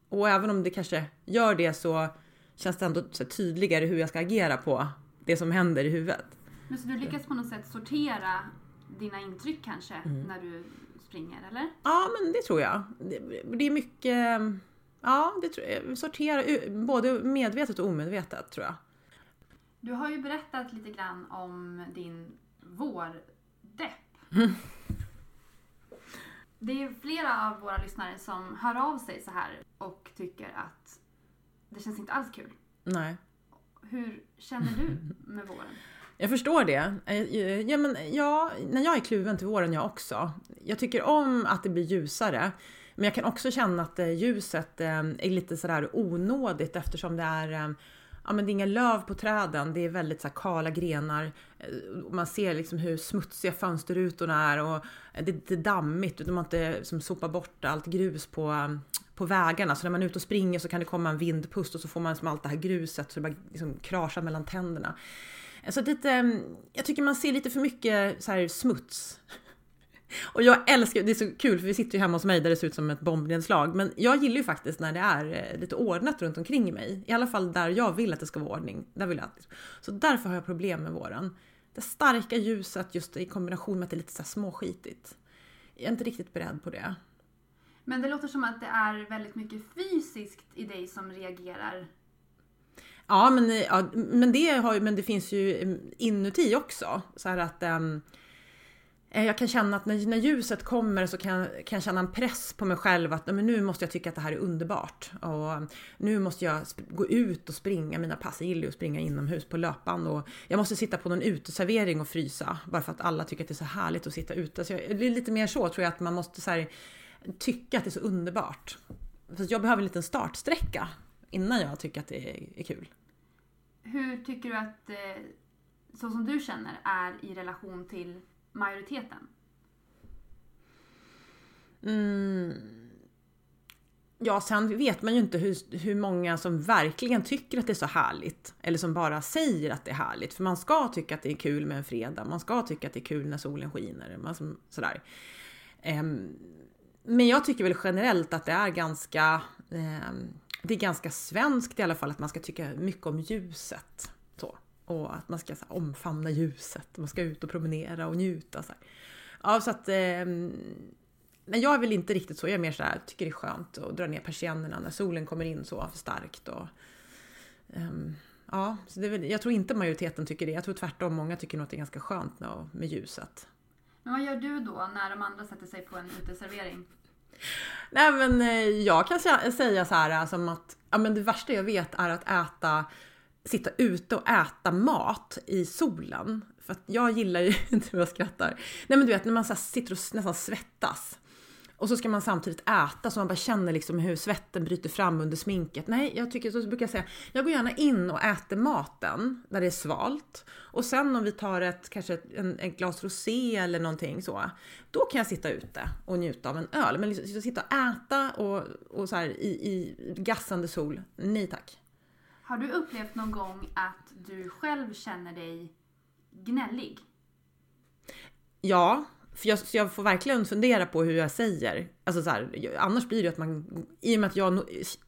Och 0.08 0.28
även 0.28 0.50
om 0.50 0.62
det 0.62 0.70
kanske 0.70 1.04
gör 1.24 1.54
det 1.54 1.74
så 1.74 2.08
känns 2.56 2.76
det 2.76 2.86
ändå 2.86 3.02
tydligare 3.36 3.86
hur 3.86 3.98
jag 3.98 4.08
ska 4.08 4.20
agera 4.20 4.56
på 4.56 4.86
det 5.24 5.36
som 5.36 5.50
händer 5.50 5.84
i 5.84 5.88
huvudet. 5.88 6.38
Men 6.68 6.78
så 6.78 6.88
du 6.88 6.98
lyckas 6.98 7.26
på 7.26 7.34
något 7.34 7.48
sätt 7.48 7.66
sortera 7.66 8.40
dina 8.98 9.20
intryck 9.20 9.64
kanske 9.64 9.94
mm. 9.94 10.22
när 10.22 10.40
du 10.40 10.64
springer, 11.08 11.48
eller? 11.50 11.70
Ja, 11.82 12.10
men 12.20 12.32
det 12.32 12.42
tror 12.42 12.60
jag. 12.60 12.82
Det, 12.98 13.18
det 13.56 13.64
är 13.64 13.70
mycket... 13.70 14.40
Ja, 15.00 15.32
det 15.42 15.48
tror 15.48 15.66
jag. 15.66 15.98
Sortera 15.98 16.70
både 16.70 17.12
medvetet 17.12 17.78
och 17.78 17.88
omedvetet, 17.88 18.50
tror 18.50 18.66
jag. 18.66 18.74
Du 19.80 19.92
har 19.92 20.10
ju 20.10 20.18
berättat 20.18 20.72
lite 20.72 20.90
grann 20.90 21.30
om 21.30 21.84
din 21.94 22.26
vårdepp. 22.60 23.92
Det 26.64 26.82
är 26.82 26.94
flera 27.00 27.50
av 27.50 27.60
våra 27.60 27.76
lyssnare 27.76 28.18
som 28.18 28.56
hör 28.56 28.74
av 28.74 28.98
sig 28.98 29.22
så 29.22 29.30
här 29.30 29.58
och 29.78 30.10
tycker 30.16 30.52
att 30.56 31.00
det 31.68 31.80
känns 31.80 31.98
inte 31.98 32.12
alls 32.12 32.30
kul. 32.32 32.50
Nej. 32.84 33.16
Hur 33.92 34.22
känner 34.38 34.72
du 34.78 35.14
med 35.32 35.46
våren? 35.46 35.66
Jag 36.18 36.30
förstår 36.30 36.64
det. 36.64 36.94
Eh, 37.06 37.60
ja, 37.60 37.76
men, 37.76 37.96
ja, 38.12 38.52
när 38.70 38.84
jag 38.84 38.96
är 38.96 39.00
kluven 39.00 39.36
till 39.38 39.46
våren 39.46 39.72
jag 39.72 39.84
också. 39.84 40.32
Jag 40.64 40.78
tycker 40.78 41.02
om 41.02 41.46
att 41.48 41.62
det 41.62 41.68
blir 41.68 41.82
ljusare. 41.82 42.52
Men 42.94 43.04
jag 43.04 43.14
kan 43.14 43.24
också 43.24 43.50
känna 43.50 43.82
att 43.82 43.98
eh, 43.98 44.10
ljuset 44.10 44.80
eh, 44.80 44.98
är 44.98 45.30
lite 45.30 45.56
sådär 45.56 45.90
onådigt 45.92 46.76
eftersom 46.76 47.16
det 47.16 47.22
är 47.22 47.74
Ja, 48.24 48.32
men 48.32 48.46
det 48.46 48.50
är 48.50 48.52
inga 48.52 48.66
löv 48.66 49.00
på 49.00 49.14
träden, 49.14 49.72
det 49.72 49.80
är 49.80 49.88
väldigt 49.88 50.20
så 50.20 50.28
här, 50.28 50.34
kala 50.34 50.70
grenar. 50.70 51.32
Man 52.10 52.26
ser 52.26 52.54
liksom 52.54 52.78
hur 52.78 52.96
smutsiga 52.96 53.52
fönsterrutorna 53.52 54.52
är 54.52 54.62
och 54.62 54.84
det, 55.12 55.30
är 55.30 55.34
lite 55.34 55.56
dammigt. 55.56 56.18
De 56.18 56.36
har 56.36 56.44
inte 56.44 56.84
som 56.84 57.00
sopar 57.00 57.28
bort 57.28 57.64
allt 57.64 57.86
grus 57.86 58.26
på, 58.26 58.78
på 59.14 59.26
vägarna. 59.26 59.68
Så 59.68 59.70
alltså 59.70 59.84
när 59.84 59.90
man 59.90 60.02
är 60.02 60.06
ute 60.06 60.14
och 60.14 60.22
springer 60.22 60.58
så 60.58 60.68
kan 60.68 60.80
det 60.80 60.86
komma 60.86 61.10
en 61.10 61.18
vindpust 61.18 61.74
och 61.74 61.80
så 61.80 61.88
får 61.88 62.00
man 62.00 62.16
som 62.16 62.28
allt 62.28 62.42
det 62.42 62.48
här 62.48 62.56
gruset 62.56 63.12
så 63.12 63.20
det 63.20 63.28
bara 63.28 63.38
liksom 63.50 63.74
kraschar 63.74 64.22
mellan 64.22 64.44
tänderna. 64.44 64.94
Så 65.68 65.80
lite, 65.80 66.10
mm, 66.10 66.56
jag 66.72 66.84
tycker 66.84 67.02
man 67.02 67.14
ser 67.14 67.32
lite 67.32 67.50
för 67.50 67.60
mycket 67.60 68.24
så 68.24 68.32
här 68.32 68.48
smuts. 68.48 69.20
Och 70.22 70.42
jag 70.42 70.70
älskar, 70.70 71.02
det 71.02 71.10
är 71.10 71.14
så 71.14 71.30
kul 71.38 71.58
för 71.58 71.66
vi 71.66 71.74
sitter 71.74 71.98
ju 71.98 72.02
hemma 72.02 72.14
hos 72.16 72.24
mig 72.24 72.40
där 72.40 72.50
det 72.50 72.56
ser 72.56 72.66
ut 72.66 72.74
som 72.74 72.90
ett 72.90 73.00
bombnedslag. 73.00 73.74
Men 73.74 73.92
jag 73.96 74.22
gillar 74.22 74.36
ju 74.36 74.44
faktiskt 74.44 74.80
när 74.80 74.92
det 74.92 75.00
är 75.00 75.52
eh, 75.52 75.60
lite 75.60 75.74
ordnat 75.74 76.22
runt 76.22 76.38
omkring 76.38 76.74
mig. 76.74 77.04
I 77.06 77.12
alla 77.12 77.26
fall 77.26 77.52
där 77.52 77.68
jag 77.68 77.92
vill 77.92 78.12
att 78.12 78.20
det 78.20 78.26
ska 78.26 78.40
vara 78.40 78.50
ordning. 78.50 78.86
Där 78.94 79.06
vill 79.06 79.18
jag. 79.18 79.28
Så 79.80 79.90
därför 79.90 80.28
har 80.28 80.34
jag 80.34 80.46
problem 80.46 80.82
med 80.82 80.92
våren. 80.92 81.36
Det 81.74 81.80
starka 81.80 82.36
ljuset 82.36 82.94
just 82.94 83.16
i 83.16 83.26
kombination 83.26 83.78
med 83.78 83.84
att 83.84 83.90
det 83.90 83.96
är 83.96 83.98
lite 83.98 84.12
så 84.12 84.22
småskitigt. 84.22 85.16
Jag 85.74 85.84
är 85.84 85.90
inte 85.90 86.04
riktigt 86.04 86.32
beredd 86.32 86.62
på 86.64 86.70
det. 86.70 86.94
Men 87.84 88.02
det 88.02 88.08
låter 88.08 88.28
som 88.28 88.44
att 88.44 88.60
det 88.60 88.66
är 88.66 89.08
väldigt 89.10 89.34
mycket 89.34 89.62
fysiskt 89.74 90.44
i 90.54 90.64
dig 90.64 90.88
som 90.88 91.10
reagerar. 91.10 91.86
Ja, 93.06 93.30
men, 93.30 93.50
ja, 93.50 93.84
men, 93.94 94.32
det, 94.32 94.50
har, 94.50 94.80
men 94.80 94.96
det 94.96 95.02
finns 95.02 95.32
ju 95.32 95.62
mm, 95.62 95.80
inuti 95.98 96.54
också. 96.54 97.02
Så 97.16 97.28
här 97.28 97.38
att 97.38 97.62
um, 97.62 98.02
jag 99.14 99.38
kan 99.38 99.48
känna 99.48 99.76
att 99.76 99.86
när, 99.86 100.06
när 100.06 100.16
ljuset 100.16 100.62
kommer 100.62 101.06
så 101.06 101.16
kan, 101.16 101.44
kan 101.44 101.76
jag 101.76 101.82
känna 101.82 102.00
en 102.00 102.12
press 102.12 102.52
på 102.52 102.64
mig 102.64 102.76
själv 102.76 103.12
att 103.12 103.26
men 103.26 103.46
nu 103.46 103.60
måste 103.60 103.84
jag 103.84 103.92
tycka 103.92 104.08
att 104.08 104.14
det 104.14 104.20
här 104.20 104.32
är 104.32 104.36
underbart. 104.36 105.10
Och 105.22 105.52
ehm, 105.52 105.68
nu 105.96 106.18
måste 106.18 106.44
jag 106.44 106.60
gå 106.88 107.06
ut 107.06 107.48
och 107.48 107.54
springa 107.54 107.98
mina 107.98 108.16
pass. 108.16 108.40
Jag 108.40 108.48
gillar 108.48 108.62
ju 108.62 108.68
att 108.68 108.74
springa 108.74 109.00
inomhus 109.00 109.44
på 109.44 109.56
löpband 109.56 110.08
och 110.08 110.28
jag 110.48 110.58
måste 110.58 110.76
sitta 110.76 110.96
på 110.96 111.08
någon 111.08 111.22
uteservering 111.22 112.00
och 112.00 112.08
frysa 112.08 112.58
bara 112.70 112.82
för 112.82 112.92
att 112.92 113.00
alla 113.00 113.24
tycker 113.24 113.44
att 113.44 113.48
det 113.48 113.52
är 113.52 113.56
så 113.56 113.64
härligt 113.64 114.06
att 114.06 114.12
sitta 114.12 114.34
ute. 114.34 114.64
Så 114.64 114.72
jag, 114.72 114.80
det 114.80 115.06
är 115.06 115.10
lite 115.10 115.32
mer 115.32 115.46
så 115.46 115.68
tror 115.68 115.82
jag 115.84 115.92
att 115.92 116.00
man 116.00 116.14
måste 116.14 116.40
så 116.40 116.50
här, 116.50 116.68
tycka 117.38 117.78
att 117.78 117.84
det 117.84 117.88
är 117.88 117.92
så 117.92 118.00
underbart. 118.00 118.78
För 119.36 119.46
jag 119.52 119.62
behöver 119.62 119.80
en 119.80 119.84
liten 119.84 120.02
startsträcka 120.02 120.88
innan 121.30 121.60
jag 121.60 121.80
tycker 121.80 122.00
att 122.00 122.08
det 122.08 122.30
är, 122.56 122.62
kul. 122.62 122.88
Hur 123.82 124.24
tycker 124.24 124.48
du 124.48 124.56
att 124.56 124.90
eh, 124.90 125.22
så 125.94 126.10
som 126.10 126.24
du 126.24 126.40
känner 126.40 126.80
är 126.84 127.14
i 127.24 127.34
relation 127.34 127.88
till 127.88 128.20
majoriteten? 128.52 129.28
Mm. 131.82 132.52
Ja, 134.18 134.40
sen 134.40 134.78
vet 134.78 135.02
man 135.02 135.14
ju 135.14 135.20
inte 135.20 135.38
hur, 135.38 135.78
hur 135.78 135.94
många 135.94 136.38
som 136.38 136.62
verkligen 136.62 137.22
tycker 137.22 137.58
att 137.58 137.66
det 137.66 137.72
är 137.72 137.74
så 137.74 137.86
härligt. 137.86 138.54
Eller 138.60 138.78
som 138.78 138.94
bara 138.94 139.22
säger 139.22 139.70
att 139.70 139.84
det 139.84 139.90
är 139.90 139.94
härligt. 139.94 140.34
För 140.34 140.42
man 140.42 140.56
ska 140.56 140.88
tycka 140.88 141.14
att 141.14 141.22
det 141.22 141.30
är 141.30 141.36
kul 141.36 141.66
med 141.66 141.78
en 141.78 141.84
fredag. 141.84 142.24
Man 142.24 142.40
ska 142.40 142.62
tycka 142.62 142.86
att 142.86 142.92
det 142.92 143.00
är 143.00 143.04
kul 143.04 143.28
när 143.28 143.38
solen 143.38 143.70
skiner. 143.70 144.16
Man 144.16 144.34
som, 144.34 144.60
sådär. 144.70 145.02
Um, 145.84 146.38
men 147.02 147.26
jag 147.26 147.44
tycker 147.44 147.64
väl 147.64 147.76
generellt 147.84 148.34
att 148.34 148.44
det 148.44 148.52
är 148.52 148.68
ganska 148.68 149.42
eh, 149.70 150.12
det 150.62 150.74
är 150.74 150.78
ganska 150.78 151.10
svenskt 151.10 151.78
i 151.78 151.82
alla 151.82 151.94
fall 151.94 152.10
att 152.10 152.18
man 152.18 152.28
ska 152.28 152.40
tycka 152.40 152.70
mycket 152.76 153.06
om 153.06 153.20
ljuset. 153.20 154.10
Så. 154.36 154.58
Och 154.84 155.16
att 155.16 155.28
man 155.28 155.38
ska 155.38 155.54
så 155.54 155.64
här, 155.68 155.76
omfamna 155.76 156.30
ljuset, 156.30 156.88
man 156.96 157.08
ska 157.08 157.22
ut 157.22 157.44
och 157.44 157.50
promenera 157.50 158.06
och 158.06 158.16
njuta. 158.16 158.62
Så 158.62 158.72
här. 158.72 158.78
Ja, 159.42 159.60
så 159.60 159.70
att... 159.70 159.88
Eh, 159.88 160.24
men 161.44 161.60
jag 161.60 161.74
är 161.74 161.78
väl 161.78 161.92
inte 161.92 162.14
riktigt 162.14 162.38
så, 162.38 162.46
jag 162.46 162.54
är 162.54 162.58
mer 162.58 162.72
så 162.72 162.82
här, 162.82 163.00
tycker 163.06 163.24
det 163.24 163.30
är 163.30 163.32
skönt 163.32 163.78
att 163.78 163.96
dra 163.96 164.06
ner 164.06 164.20
persiennerna 164.20 164.80
när 164.80 164.90
solen 164.90 165.26
kommer 165.26 165.44
in 165.44 165.64
så 165.64 165.88
för 165.90 165.98
starkt. 165.98 166.48
Och, 166.48 166.66
um, 167.66 168.16
ja, 168.50 168.76
så 168.86 169.00
det 169.00 169.06
är 169.06 169.10
väl, 169.10 169.30
jag 169.30 169.42
tror 169.42 169.54
inte 169.54 169.74
majoriteten 169.74 170.26
tycker 170.26 170.46
det. 170.46 170.52
Jag 170.52 170.64
tror 170.64 170.74
tvärtom, 170.74 171.14
många 171.14 171.36
tycker 171.36 171.58
nog 171.58 171.64
att 171.64 171.70
det 171.70 171.76
är 171.76 171.78
ganska 171.78 172.00
skönt 172.00 172.40
med, 172.40 172.68
med 172.72 172.88
ljuset. 172.88 173.48
Men 174.02 174.12
vad 174.14 174.22
gör 174.22 174.36
du 174.36 174.60
då 174.60 174.90
när 174.94 175.10
de 175.10 175.22
andra 175.22 175.44
sätter 175.44 175.66
sig 175.66 175.80
på 175.82 175.98
en 175.98 176.10
uteservering? 176.22 176.84
Nej 177.90 178.12
men 178.12 178.40
eh, 178.40 178.68
jag 178.68 179.06
kan 179.06 179.20
säga 179.52 179.84
så 179.84 179.94
här 179.94 180.10
eh, 180.10 180.26
som 180.26 180.48
att 180.48 180.76
ja, 180.90 180.98
men 180.98 181.14
det 181.14 181.20
värsta 181.20 181.52
jag 181.52 181.62
vet 181.62 181.94
är 181.98 182.10
att 182.10 182.28
äta, 182.28 182.84
sitta 183.44 183.70
ute 183.78 184.16
och 184.16 184.28
äta 184.28 184.72
mat 184.72 185.38
i 185.46 185.66
solen. 185.66 186.44
För 186.66 186.72
att 186.72 186.82
jag 186.86 187.10
gillar 187.10 187.40
ju, 187.40 187.54
inte 187.68 187.88
hur 187.90 187.98
jag 187.98 188.08
skrattar. 188.08 188.48
Nej 188.86 188.98
men 188.98 189.06
du 189.06 189.12
vet 189.12 189.24
när 189.24 189.32
man 189.32 189.44
så 189.44 189.54
sitter 189.54 189.92
och 189.92 190.14
nästan 190.14 190.34
svettas. 190.34 191.18
Och 191.82 191.88
så 191.88 191.96
ska 191.96 192.08
man 192.08 192.22
samtidigt 192.22 192.60
äta 192.60 193.10
så 193.10 193.20
man 193.20 193.28
bara 193.28 193.36
känner 193.36 193.72
liksom 193.72 193.98
hur 193.98 194.16
svetten 194.16 194.64
bryter 194.64 194.88
fram 194.88 195.20
under 195.20 195.36
sminket. 195.36 195.86
Nej, 195.86 196.12
jag 196.16 196.30
tycker 196.30 196.50
så 196.50 196.66
brukar 196.66 196.82
jag 196.82 196.90
säga. 196.90 197.04
Jag 197.32 197.44
går 197.44 197.52
gärna 197.52 197.70
in 197.70 198.10
och 198.10 198.22
äter 198.22 198.56
maten 198.56 199.44
när 199.48 199.60
det 199.60 199.66
är 199.66 199.70
svalt. 199.70 200.44
Och 200.50 200.84
sen 200.84 201.16
om 201.16 201.24
vi 201.24 201.32
tar 201.32 201.60
ett, 201.60 201.90
kanske 201.90 202.14
ett, 202.14 202.24
en, 202.34 202.58
ett 202.58 202.78
glas 202.78 203.04
rosé 203.04 203.56
eller 203.56 203.80
någonting 203.80 204.22
så. 204.22 204.42
Då 204.90 205.00
kan 205.00 205.18
jag 205.18 205.26
sitta 205.26 205.50
ute 205.50 205.88
och 206.06 206.18
njuta 206.18 206.50
av 206.50 206.56
en 206.58 206.68
öl. 206.72 206.98
Men 206.98 207.08
liksom, 207.08 207.42
sitta 207.42 207.62
och 207.62 207.72
äta 207.72 208.30
och, 208.30 208.66
och 208.90 209.08
så 209.08 209.16
här 209.16 209.26
i, 209.28 209.48
i 209.48 210.14
gassande 210.16 210.68
sol. 210.68 211.02
Nej 211.16 211.46
tack. 211.46 211.78
Har 212.42 212.58
du 212.58 212.70
upplevt 212.72 213.14
någon 213.14 213.30
gång 213.30 213.68
att 213.74 214.26
du 214.26 214.48
själv 214.48 214.94
känner 214.94 215.32
dig 215.32 215.72
gnällig? 216.30 216.98
Ja, 218.60 219.04
för 219.34 219.48
jag, 219.48 219.58
så 219.58 219.76
jag 219.76 219.92
får 219.92 220.02
verkligen 220.02 220.44
fundera 220.44 220.86
på 220.86 221.02
hur 221.02 221.12
jag 221.12 221.30
säger. 221.30 221.88
Alltså 222.04 222.22
så 222.22 222.30
här, 222.30 222.74
annars 222.78 223.08
blir 223.08 223.22
det 223.22 223.28
att 223.28 223.38
man, 223.38 223.66
i 224.00 224.16
och 224.16 224.20
med 224.20 224.28
att 224.28 224.36
jag 224.36 224.60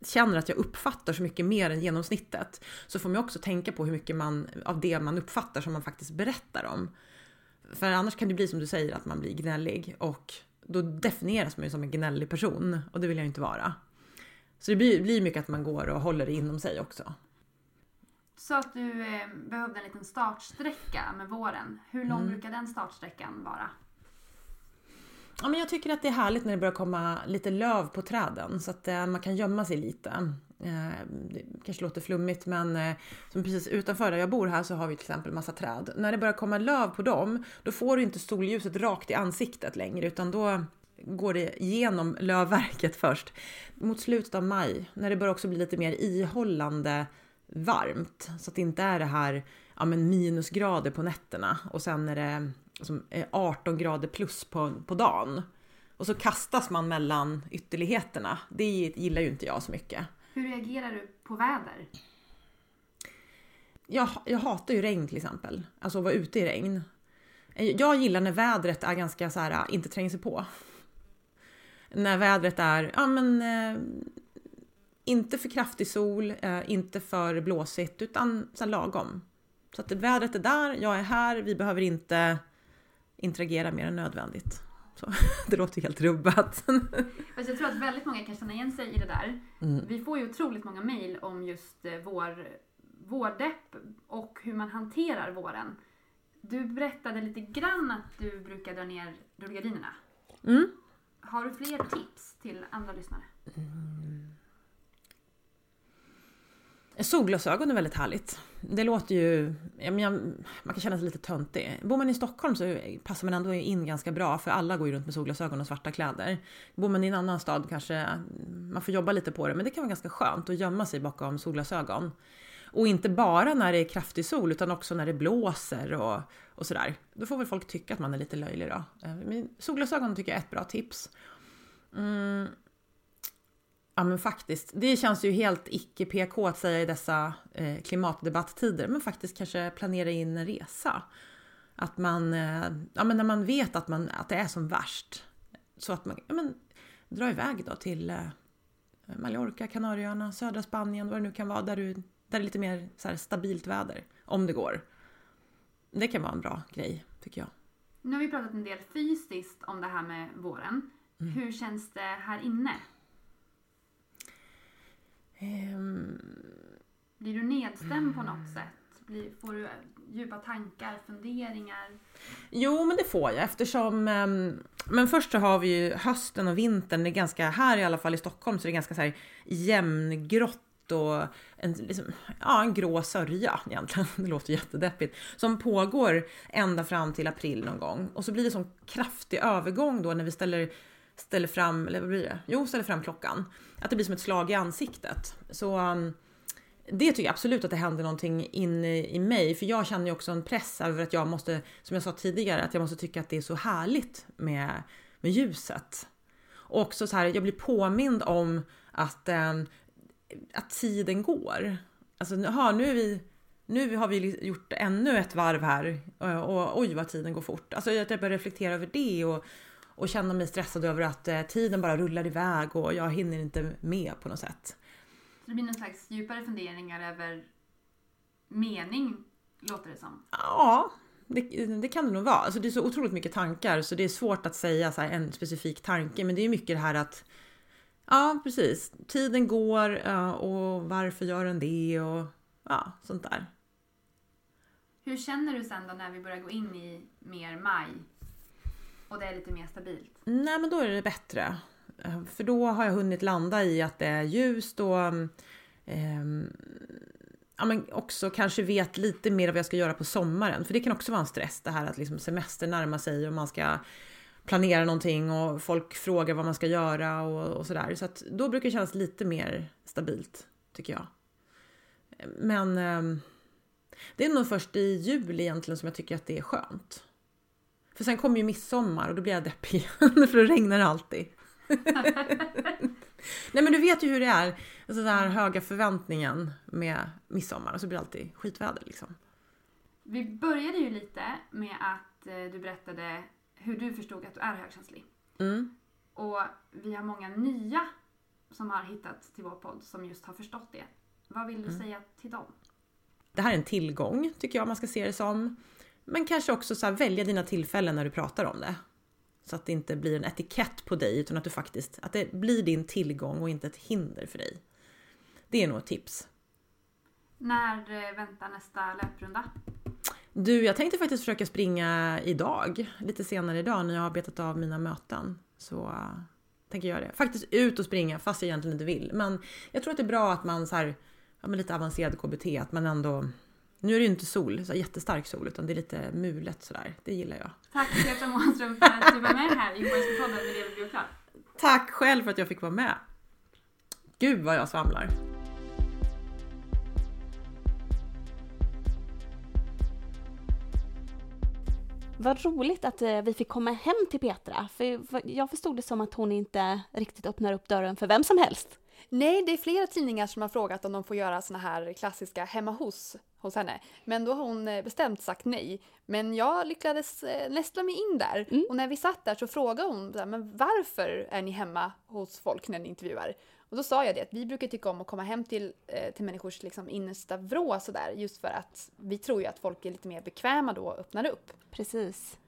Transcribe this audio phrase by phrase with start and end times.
[0.06, 3.84] känner att jag uppfattar så mycket mer än genomsnittet, så får man också tänka på
[3.84, 6.90] hur mycket man, av det man uppfattar som man faktiskt berättar om.
[7.72, 10.34] För annars kan det bli som du säger, att man blir gnällig och
[10.66, 13.74] då definieras man ju som en gnällig person och det vill jag inte vara.
[14.58, 17.14] Så det blir, blir mycket att man går och håller det inom sig också.
[18.34, 21.80] Du sa att du eh, behövde en liten startsträcka med våren.
[21.90, 22.32] Hur lång mm.
[22.32, 23.70] brukar den startsträckan vara?
[25.42, 28.02] Ja, men jag tycker att det är härligt när det börjar komma lite löv på
[28.02, 30.10] träden så att eh, man kan gömma sig lite.
[30.64, 32.94] Eh, det kanske låter flummigt men eh,
[33.32, 35.90] som precis utanför där jag bor här så har vi till exempel massa träd.
[35.96, 39.76] När det börjar komma löv på dem då får du inte solljuset rakt i ansiktet
[39.76, 40.64] längre utan då
[40.96, 43.32] går det genom lövverket först.
[43.74, 47.06] Mot slutet av maj när det börjar också bli lite mer ihållande
[47.46, 49.44] varmt så att det inte är det här
[49.76, 54.72] ja, men minusgrader på nätterna och sen är det som är 18 grader plus på,
[54.86, 55.42] på dagen.
[55.96, 58.38] Och så kastas man mellan ytterligheterna.
[58.48, 58.64] Det
[58.96, 60.06] gillar ju inte jag så mycket.
[60.32, 61.88] Hur reagerar du på väder?
[63.86, 65.66] Jag, jag hatar ju regn till exempel.
[65.78, 66.82] Alltså att vara ute i regn.
[67.54, 70.44] Jag gillar när vädret är ganska så här, inte tränger sig på.
[71.90, 73.82] När vädret är, ja men eh,
[75.04, 79.22] inte för kraftig sol, eh, inte för blåsigt, utan så lagom.
[79.76, 82.38] Så att vädret är där, jag är här, vi behöver inte
[83.24, 84.62] interagera mer än nödvändigt.
[84.94, 85.12] Så,
[85.48, 86.64] det låter helt rubbat.
[87.36, 89.40] Alltså jag tror att väldigt många kan känna igen sig i det där.
[89.60, 89.86] Mm.
[89.86, 92.48] Vi får ju otroligt många mejl om just eh, vår,
[93.06, 95.76] vårdepp och hur man hanterar våren.
[96.40, 99.94] Du berättade lite grann att du brukar dra ner rullgardinerna.
[100.42, 100.66] Mm.
[101.20, 103.22] Har du fler tips till andra lyssnare?
[103.56, 104.33] Mm.
[107.00, 108.38] Solglasögon är väldigt härligt.
[108.60, 109.54] Det låter ju...
[110.62, 111.80] man kan känna sig lite töntig.
[111.82, 114.94] Bor man i Stockholm så passar man ändå in ganska bra för alla går ju
[114.94, 116.38] runt med solglasögon och svarta kläder.
[116.74, 118.08] Bor man i en annan stad kanske
[118.50, 121.00] man får jobba lite på det men det kan vara ganska skönt att gömma sig
[121.00, 122.12] bakom solglasögon.
[122.72, 126.20] Och inte bara när det är kraftig sol utan också när det blåser och,
[126.54, 126.94] och sådär.
[127.14, 128.82] Då får väl folk tycka att man är lite löjlig då.
[129.08, 131.10] Eh, men solglasögon tycker jag är ett bra tips.
[131.96, 132.46] Mm.
[133.94, 138.88] Ja men faktiskt, det känns ju helt icke PK att säga i dessa eh, klimatdebatttider,
[138.88, 141.02] men faktiskt kanske planera in en resa.
[141.76, 145.24] Att man, eh, ja men när man vet att, man, att det är som värst,
[145.76, 146.54] så att man ja, men,
[147.08, 148.26] drar iväg då till eh,
[149.06, 152.58] Mallorca, Kanarieöarna, södra Spanien, vad det nu kan vara, där, du, där det är lite
[152.58, 154.84] mer så här, stabilt väder, om det går.
[155.90, 157.50] Det kan vara en bra grej, tycker jag.
[158.02, 160.90] Nu har vi pratat en del fysiskt om det här med våren.
[161.20, 161.32] Mm.
[161.32, 162.72] Hur känns det här inne?
[165.40, 166.18] Um,
[167.18, 167.42] Blir du
[167.74, 169.06] nedstämd på något sätt?
[169.06, 169.68] Blir, får du
[170.12, 171.88] djupa tankar, funderingar?
[172.50, 174.08] Jo, men det får jag eftersom...
[174.08, 177.02] ehm, men först så har vi ju hösten och vintern.
[177.02, 179.16] Det är ganska, här i alla fall i Stockholm, så är det ganska så här
[179.44, 180.58] jämngrått
[180.92, 181.22] och
[181.56, 182.04] en, liksom,
[182.40, 184.06] ja, en grå sörja egentligen.
[184.16, 185.16] Det låter jättedeppigt.
[185.36, 188.08] Som pågår ända fram till april någon gång.
[188.14, 190.70] Och så blir det sån kraftig övergång då när vi ställer,
[191.16, 192.38] ställer fram, eller vad blir det?
[192.46, 193.44] Jo, ställer fram klockan.
[193.80, 195.36] Att det blir som ett slag i ansiktet.
[195.50, 196.14] Så um,
[196.86, 199.54] det tycker jag absolut att det händer någonting inne i mig.
[199.54, 202.62] För jag känner ju också en press över att jag måste, som jag sa tidigare,
[202.62, 204.82] att jag måste tycka att det är så härligt med,
[205.20, 206.08] med ljuset.
[206.50, 209.54] Och också så här, jag blir påmind om att, eh,
[210.54, 211.76] att tiden går.
[212.18, 213.20] Alltså, aha, nu, är vi,
[213.66, 217.74] nu har vi gjort ännu ett varv här och, och oj vad tiden går fort.
[217.74, 219.44] Alltså att jag börjar reflektera över det och,
[219.84, 223.72] och känna mig stressad över att eh, tiden bara rullar iväg och jag hinner inte
[223.80, 224.76] med på något sätt.
[225.44, 227.44] Så det blir någon slags djupare funderingar över
[228.48, 229.24] mening,
[229.60, 230.22] låter det som.
[230.30, 230.92] Ja,
[231.26, 232.34] det, det kan det nog vara.
[232.34, 235.80] Alltså det är så otroligt mycket tankar så det är svårt att säga en specifik
[235.82, 236.24] tanke.
[236.24, 237.24] Men det är mycket det här att
[238.06, 238.92] Ja, precis.
[239.08, 242.26] Tiden går och varför gör den det och
[242.62, 243.46] ja, sånt där.
[245.04, 247.88] Hur känner du sen då när vi börjar gå in i mer maj
[249.08, 250.18] och det är lite mer stabilt?
[250.24, 251.56] Nej, men då är det bättre.
[251.98, 254.98] Eh, för då har jag hunnit landa i att det är ljust och
[255.84, 256.24] eh,
[257.56, 260.64] ja, men också kanske vet lite mer vad jag ska göra på sommaren.
[260.64, 263.32] För det kan också vara en stress det här att liksom semester närmar sig och
[263.32, 263.78] man ska
[264.44, 267.94] planera någonting och folk frågar vad man ska göra och, och sådär.
[267.94, 271.06] Så att då brukar det kännas lite mer stabilt tycker jag.
[272.38, 273.18] Men eh,
[274.16, 277.04] det är nog först i juli egentligen som jag tycker att det är skönt.
[277.94, 280.84] För sen kommer ju midsommar och då blir jag deppig igen för då regnar det
[280.84, 281.26] alltid.
[283.52, 284.46] Nej men du vet ju hur det är.
[284.88, 289.14] Alltså den här höga förväntningen med midsommar och så blir det alltid skitväder liksom.
[290.02, 293.22] Vi började ju lite med att eh, du berättade
[293.54, 295.04] hur du förstod att du är högkänslig.
[295.38, 295.76] Mm.
[296.14, 297.86] Och vi har många nya
[298.50, 300.84] som har hittat till vår podd som just har förstått det.
[301.28, 302.44] Vad vill du säga till dem?
[303.32, 305.56] Det här är en tillgång tycker jag man ska se det som.
[306.04, 308.74] Men kanske också så här, välja dina tillfällen när du pratar om det.
[309.44, 312.32] Så att det inte blir en etikett på dig utan att du faktiskt, att det
[312.32, 314.58] blir din tillgång och inte ett hinder för dig.
[315.48, 316.28] Det är nog ett tips.
[317.38, 319.44] När eh, väntar nästa löprunda?
[320.32, 324.58] Du, jag tänkte faktiskt försöka springa idag, lite senare idag när jag har betat av
[324.58, 325.38] mina möten.
[325.58, 326.20] Så uh,
[326.68, 327.10] tänker jag det.
[327.14, 329.10] Faktiskt ut och springa fast jag egentligen inte vill.
[329.14, 330.94] Men jag tror att det är bra att man så här,
[331.40, 333.24] ja lite avancerad KBT, att man ändå
[333.84, 336.94] nu är det ju inte sol, så jättestark sol, utan det är lite mulet sådär.
[337.04, 337.50] Det gillar jag.
[337.72, 341.06] Tack Petra Månström för att du var med här i HSB-podden med Lever bli klar.
[341.58, 342.94] Tack själv för att jag fick vara med.
[344.18, 345.08] Gud vad jag svamlar.
[352.18, 356.00] Vad roligt att eh, vi fick komma hem till Petra, för jag förstod det som
[356.00, 358.78] att hon inte riktigt öppnar upp dörren för vem som helst.
[359.08, 362.44] Nej, det är flera tidningar som har frågat om de får göra såna här klassiska
[362.44, 363.80] hemma hos hos henne.
[364.04, 365.80] Men då har hon eh, bestämt sagt nej.
[366.06, 368.46] Men jag lyckades eh, nästla mig in där.
[368.50, 368.66] Mm.
[368.68, 372.68] Och när vi satt där så frågade hon men varför är ni hemma hos folk
[372.68, 373.34] när ni intervjuar?
[373.68, 376.14] Och då sa jag det att vi brukar tycka om att komma hem till, eh,
[376.14, 378.12] till människors liksom, innersta vrå sådär.
[378.16, 381.26] Just för att vi tror ju att folk är lite mer bekväma då och öppnar
[381.26, 381.52] upp.
[381.70, 382.38] Precis.